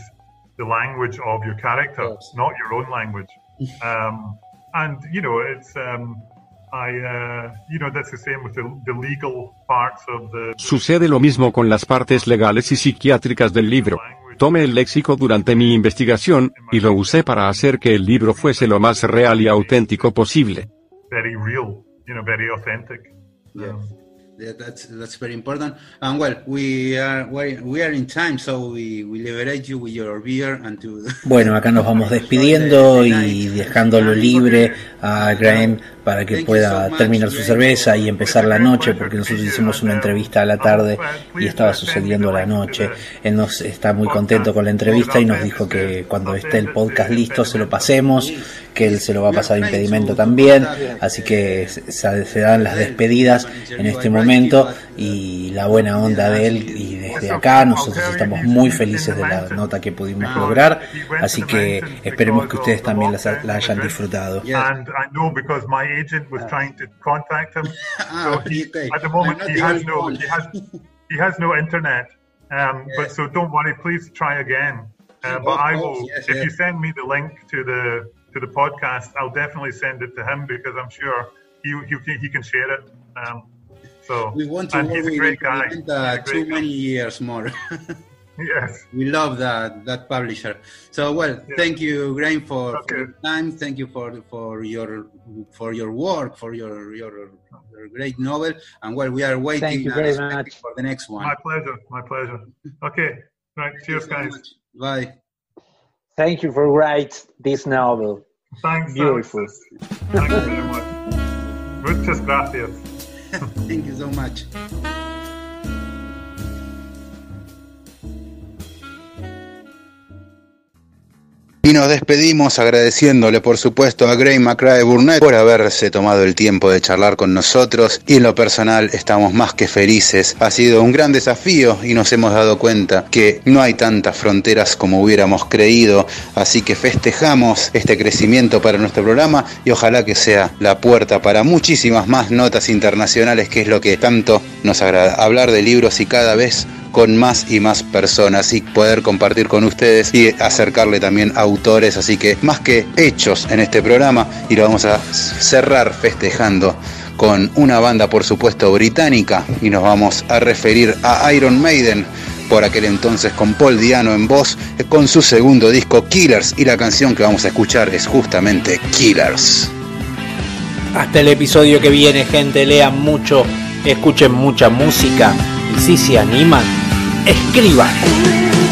the 0.59 0.65
language 0.65 1.19
of 1.25 1.43
your 1.45 1.57
character, 1.57 2.07
not 2.35 2.53
your 2.61 2.71
own 2.79 2.91
language. 2.91 3.33
Um, 3.83 4.39
and 4.75 4.99
you 5.13 5.21
know, 5.21 5.39
it's 5.39 5.71
um, 5.77 6.17
I, 6.73 6.89
uh, 6.91 7.55
you 7.71 7.79
know, 7.79 7.91
that's 7.95 8.11
the 8.11 8.19
same 8.19 8.43
with 8.43 8.55
the, 8.55 8.65
the 8.87 8.93
legal 8.93 9.55
parts 9.69 10.03
of 10.09 10.31
the. 10.33 10.55
Sucede 10.57 11.07
lo 11.09 11.21
mismo 11.21 11.53
con 11.53 11.69
las 11.69 11.85
partes 11.85 12.27
legales 12.27 12.73
y 12.73 12.77
psiquiátricas 12.77 13.53
del 13.53 13.71
libro. 13.71 14.01
Tomé 14.39 14.65
el 14.65 14.75
léxico 14.75 15.15
durante 15.17 15.55
mi 15.55 15.75
investigación, 15.75 16.53
y 16.73 16.81
lo 16.81 16.93
usé 16.93 17.23
para 17.23 17.49
hacer 17.49 17.79
que 17.79 17.95
el 17.95 18.05
libro 18.05 18.35
fuese 18.35 18.67
lo 18.67 18.81
más 18.81 19.05
real 19.05 19.41
y 19.41 19.49
auténtico 19.49 20.13
posible. 20.13 20.69
very 21.11 21.37
real, 21.37 21.85
you 22.09 22.15
know, 22.15 22.25
very 22.25 22.49
authentic. 22.51 23.01
Um, 23.55 23.63
Yeah, 23.63 24.02
that's 24.39 24.87
that's 24.87 25.17
very 25.17 25.35
important. 25.35 25.77
And 26.01 26.19
well, 26.19 26.37
we 26.47 26.99
are 26.99 27.27
we, 27.29 27.57
we 27.61 27.83
are 27.83 27.93
in 27.93 28.07
time, 28.07 28.39
so 28.39 28.71
we, 28.71 29.05
we 29.05 29.23
liberate 29.23 29.69
you 29.69 29.79
with 29.79 29.93
your 29.93 30.21
beer 30.21 30.55
and 30.55 30.81
to. 30.81 31.05
Bueno, 31.25 31.55
acá 31.55 31.71
nos 31.71 31.85
vamos 31.85 32.11
despidiendo 32.11 33.05
y 33.05 33.49
dejándolo 33.49 34.15
libre 34.15 34.73
a 35.01 35.35
Graham 35.35 35.79
para 36.05 36.25
que 36.25 36.39
pueda 36.39 36.89
terminar 36.97 37.31
su 37.31 37.43
cerveza 37.43 37.97
y 37.97 38.09
empezar 38.09 38.45
la 38.45 38.59
noche, 38.59 38.95
porque 38.95 39.17
nosotros 39.17 39.47
hicimos 39.47 39.83
una 39.83 39.95
entrevista 39.95 40.43
a 40.43 40.45
la 40.45 40.57
tarde 40.57 40.99
y 41.39 41.47
estaba 41.47 41.75
sucediendo 41.75 42.33
la 42.33 42.45
noche. 42.47 42.91
Él 43.23 43.37
nos 43.37 43.61
está 43.61 43.93
muy 43.93 44.09
contento 44.09 44.53
con 44.53 44.65
la 44.65 44.71
entrevista 44.71 45.21
y 45.21 45.25
nos 45.25 45.43
dijo 45.43 45.69
que 45.69 46.05
cuando 46.09 46.35
esté 46.35 46.59
el 46.59 46.73
podcast 46.73 47.11
listo 47.11 47.45
se 47.45 47.59
lo 47.59 47.69
pasemos, 47.69 48.33
que 48.75 48.87
él 48.87 49.01
se 49.01 49.15
lo 49.15 49.23
va 49.23 49.31
a 49.31 49.33
pasar 49.33 49.59
impedimento 49.59 50.15
también, 50.15 50.67
así 51.01 51.23
que 51.23 51.69
se, 51.69 52.25
se 52.25 52.41
dan 52.41 52.65
las 52.65 52.77
despedidas 52.77 53.47
en 53.71 53.87
este 53.87 54.11
momento 54.11 54.69
y 54.97 55.51
la 55.51 55.67
buena 55.67 55.99
onda 55.99 56.31
de 56.31 56.47
él 56.47 56.57
y 56.77 56.97
desde 57.15 57.31
acá 57.31 57.65
nosotros 57.65 58.05
estamos 58.11 58.43
muy 58.45 58.71
felices 58.71 59.17
de 59.17 59.23
la 59.23 59.49
nota 59.49 59.81
que 59.81 59.93
pudimos 59.93 60.35
lograr, 60.37 60.81
así 61.21 61.43
que 61.43 61.83
esperemos 62.05 62.47
que 62.49 62.57
ustedes 62.57 62.83
también 62.83 63.13
la, 63.13 63.19
la 63.43 63.55
hayan 63.55 63.81
disfrutado. 63.81 64.43
And 64.43 64.89
I 64.89 65.09
know 65.13 65.31
because 65.33 65.67
my 65.69 65.85
agent 65.85 66.31
was 66.31 66.45
trying 66.47 66.75
to 66.77 66.85
contact 67.01 67.55
him. 67.57 67.67
Ah, 67.99 68.41
So 68.45 68.51
he, 68.51 68.65
has 69.61 69.85
no 69.85 70.01
one. 70.01 70.17
he 70.17 70.27
has 70.27 70.45
he 71.11 71.19
has 71.19 71.39
no 71.39 71.55
internet. 71.57 72.07
Um, 72.51 72.87
But 72.97 73.11
so 73.11 73.27
don't 73.27 73.51
worry, 73.51 73.75
please 73.83 74.11
try 74.13 74.41
again. 74.41 74.87
Uh, 75.25 75.39
but 75.39 75.59
I 75.59 75.77
will 75.77 76.05
yes, 76.09 76.29
if 76.29 76.37
yes. 76.37 76.45
you 76.45 76.51
send 76.51 76.81
me 76.81 76.93
the 76.97 77.05
link 77.05 77.31
to 77.53 77.65
the 77.65 78.11
to 78.35 78.41
the 78.41 78.47
podcast, 78.49 79.13
I'll 79.19 79.31
definitely 79.31 79.73
send 79.73 80.03
it 80.03 80.15
to 80.17 80.25
him 80.25 80.47
because 80.47 80.75
I'm 80.77 80.91
sure 80.91 81.31
he 81.63 81.71
he 81.89 81.97
can, 82.05 82.19
he 82.21 82.29
can 82.29 82.43
share 82.43 82.71
it. 82.77 82.83
Um, 83.17 83.45
so 84.07 84.33
We 84.35 84.47
want 84.47 84.71
to 84.71 84.79
and 84.79 84.91
work 84.91 85.05
with 85.05 85.19
great 85.19 85.41
guy. 85.41 85.65
Independent, 85.65 85.87
He's 85.87 85.89
a 85.89 85.97
uh, 85.97 86.17
great 86.17 86.45
too 86.45 86.47
many 86.47 86.67
years 86.67 87.21
more. 87.21 87.51
Yes. 88.39 88.87
We 88.93 89.11
love 89.11 89.39
that 89.39 89.85
that 89.85 90.09
publisher. 90.09 90.57
So 90.91 91.13
well, 91.13 91.45
thank 91.57 91.81
you, 91.81 92.15
Graham, 92.15 92.41
for, 92.41 92.83
for 92.89 92.97
your 92.97 93.15
time. 93.23 93.53
Thank 93.53 93.79
you 93.79 93.87
for 93.87 94.23
for 94.31 94.65
your 94.65 95.07
for 95.53 95.73
your 95.73 95.93
work, 95.93 96.37
for 96.37 96.55
your 96.55 96.95
your, 96.95 97.31
your 97.77 97.89
great 97.89 98.19
novel. 98.19 98.53
And 98.83 98.97
well, 98.97 99.11
we 99.11 99.23
are 99.23 99.39
waiting 99.39 99.61
Thank 99.61 99.83
you 99.85 99.93
very 99.93 100.17
much. 100.17 100.55
for 100.57 100.73
the 100.77 100.83
next 100.83 101.09
one. 101.09 101.25
My 101.25 101.35
pleasure. 101.43 101.77
My 101.91 102.03
pleasure. 102.03 102.41
Okay. 102.83 103.19
Right. 103.57 103.75
Cheers, 103.85 104.07
guys. 104.07 104.55
Bye. 104.75 105.15
Thank 106.17 106.43
you 106.43 106.53
for 106.53 106.71
writing 106.71 107.29
this 107.39 107.67
novel. 107.67 108.25
Thanks. 108.63 108.95
Beautiful. 108.95 109.47
Thank 110.13 110.31
you 110.31 110.41
very 110.41 110.63
much. 110.69 110.85
Muchas 111.83 112.21
gracias. 112.21 112.92
Thank 113.67 113.87
you 113.87 113.97
so 113.97 114.09
much. 114.09 114.45
Y 121.73 121.75
nos 121.75 121.89
despedimos 121.89 122.59
agradeciéndole, 122.59 123.41
por 123.41 123.57
supuesto, 123.57 124.07
a 124.07 124.15
Gray 124.15 124.39
McRae 124.39 124.83
Burnett 124.83 125.21
por 125.21 125.35
haberse 125.35 125.91
tomado 125.91 126.23
el 126.23 126.35
tiempo 126.35 126.71
de 126.71 126.83
charlar 126.83 127.17
con 127.17 127.33
nosotros. 127.33 128.03
Y 128.07 128.17
en 128.17 128.25
lo 128.25 128.35
personal 128.35 128.91
estamos 128.93 129.33
más 129.33 129.55
que 129.55 129.67
felices. 129.67 130.37
Ha 130.39 130.51
sido 130.51 130.83
un 130.83 130.93
gran 130.93 131.13
desafío 131.13 131.79
y 131.83 131.95
nos 131.95 132.13
hemos 132.13 132.35
dado 132.35 132.59
cuenta 132.59 133.07
que 133.11 133.41
no 133.47 133.63
hay 133.63 133.73
tantas 133.73 134.19
fronteras 134.19 134.77
como 134.77 135.03
hubiéramos 135.03 135.47
creído. 135.47 136.07
Así 136.35 136.61
que 136.61 136.75
festejamos 136.75 137.71
este 137.73 137.97
crecimiento 137.97 138.61
para 138.61 138.77
nuestro 138.77 139.03
programa 139.03 139.47
y 139.65 139.71
ojalá 139.71 140.05
que 140.05 140.15
sea 140.15 140.51
la 140.61 140.79
puerta 140.79 141.23
para 141.23 141.43
muchísimas 141.43 142.07
más 142.07 142.31
notas 142.31 142.69
internacionales, 142.69 143.49
que 143.49 143.63
es 143.63 143.69
lo 143.69 143.81
que 143.81 143.97
tanto 143.97 144.43
nos 144.63 144.83
agrada. 144.83 145.15
Hablar 145.15 145.51
de 145.51 145.63
libros 145.63 146.01
y 146.01 146.05
cada 146.05 146.35
vez 146.35 146.67
con 146.93 147.17
más 147.17 147.51
y 147.51 147.59
más 147.59 147.83
personas 147.83 148.53
y 148.53 148.61
poder 148.61 149.03
compartir 149.03 149.49
con 149.49 149.65
ustedes 149.65 150.15
y 150.15 150.29
acercarle 150.41 151.01
también 151.01 151.33
autores, 151.35 151.97
así 151.97 152.17
que 152.17 152.37
más 152.43 152.61
que 152.61 152.87
hechos 152.97 153.49
en 153.51 153.61
este 153.61 153.83
programa 153.83 154.29
y 154.49 154.57
lo 154.57 154.63
vamos 154.63 154.85
a 154.85 155.01
cerrar 155.01 155.93
festejando 155.93 156.77
con 157.17 157.51
una 157.55 157.81
banda 157.81 158.09
por 158.09 158.25
supuesto 158.25 158.73
británica 158.73 159.45
y 159.61 159.71
nos 159.71 159.83
vamos 159.83 160.25
a 160.29 160.39
referir 160.41 160.95
a 161.03 161.33
Iron 161.33 161.61
Maiden 161.61 162.05
por 162.49 162.65
aquel 162.65 162.85
entonces 162.85 163.33
con 163.33 163.55
Paul 163.55 163.81
Diano 163.81 164.13
en 164.13 164.29
voz 164.29 164.59
con 164.89 165.09
su 165.09 165.23
segundo 165.23 165.71
disco 165.71 166.07
Killers 166.07 166.55
y 166.57 166.65
la 166.65 166.77
canción 166.77 167.15
que 167.15 167.23
vamos 167.23 167.45
a 167.45 167.49
escuchar 167.49 167.95
es 167.95 168.07
justamente 168.07 168.79
Killers. 168.97 169.71
Hasta 170.95 171.21
el 171.21 171.29
episodio 171.29 171.81
que 171.81 171.89
viene 171.89 172.27
gente, 172.27 172.67
lean 172.67 173.01
mucho, 173.01 173.47
escuchen 173.87 174.33
mucha 174.33 174.69
música 174.69 175.33
y 175.75 175.81
si 175.81 175.97
se 175.97 176.19
animan, 176.19 176.65
escriban. 177.27 178.72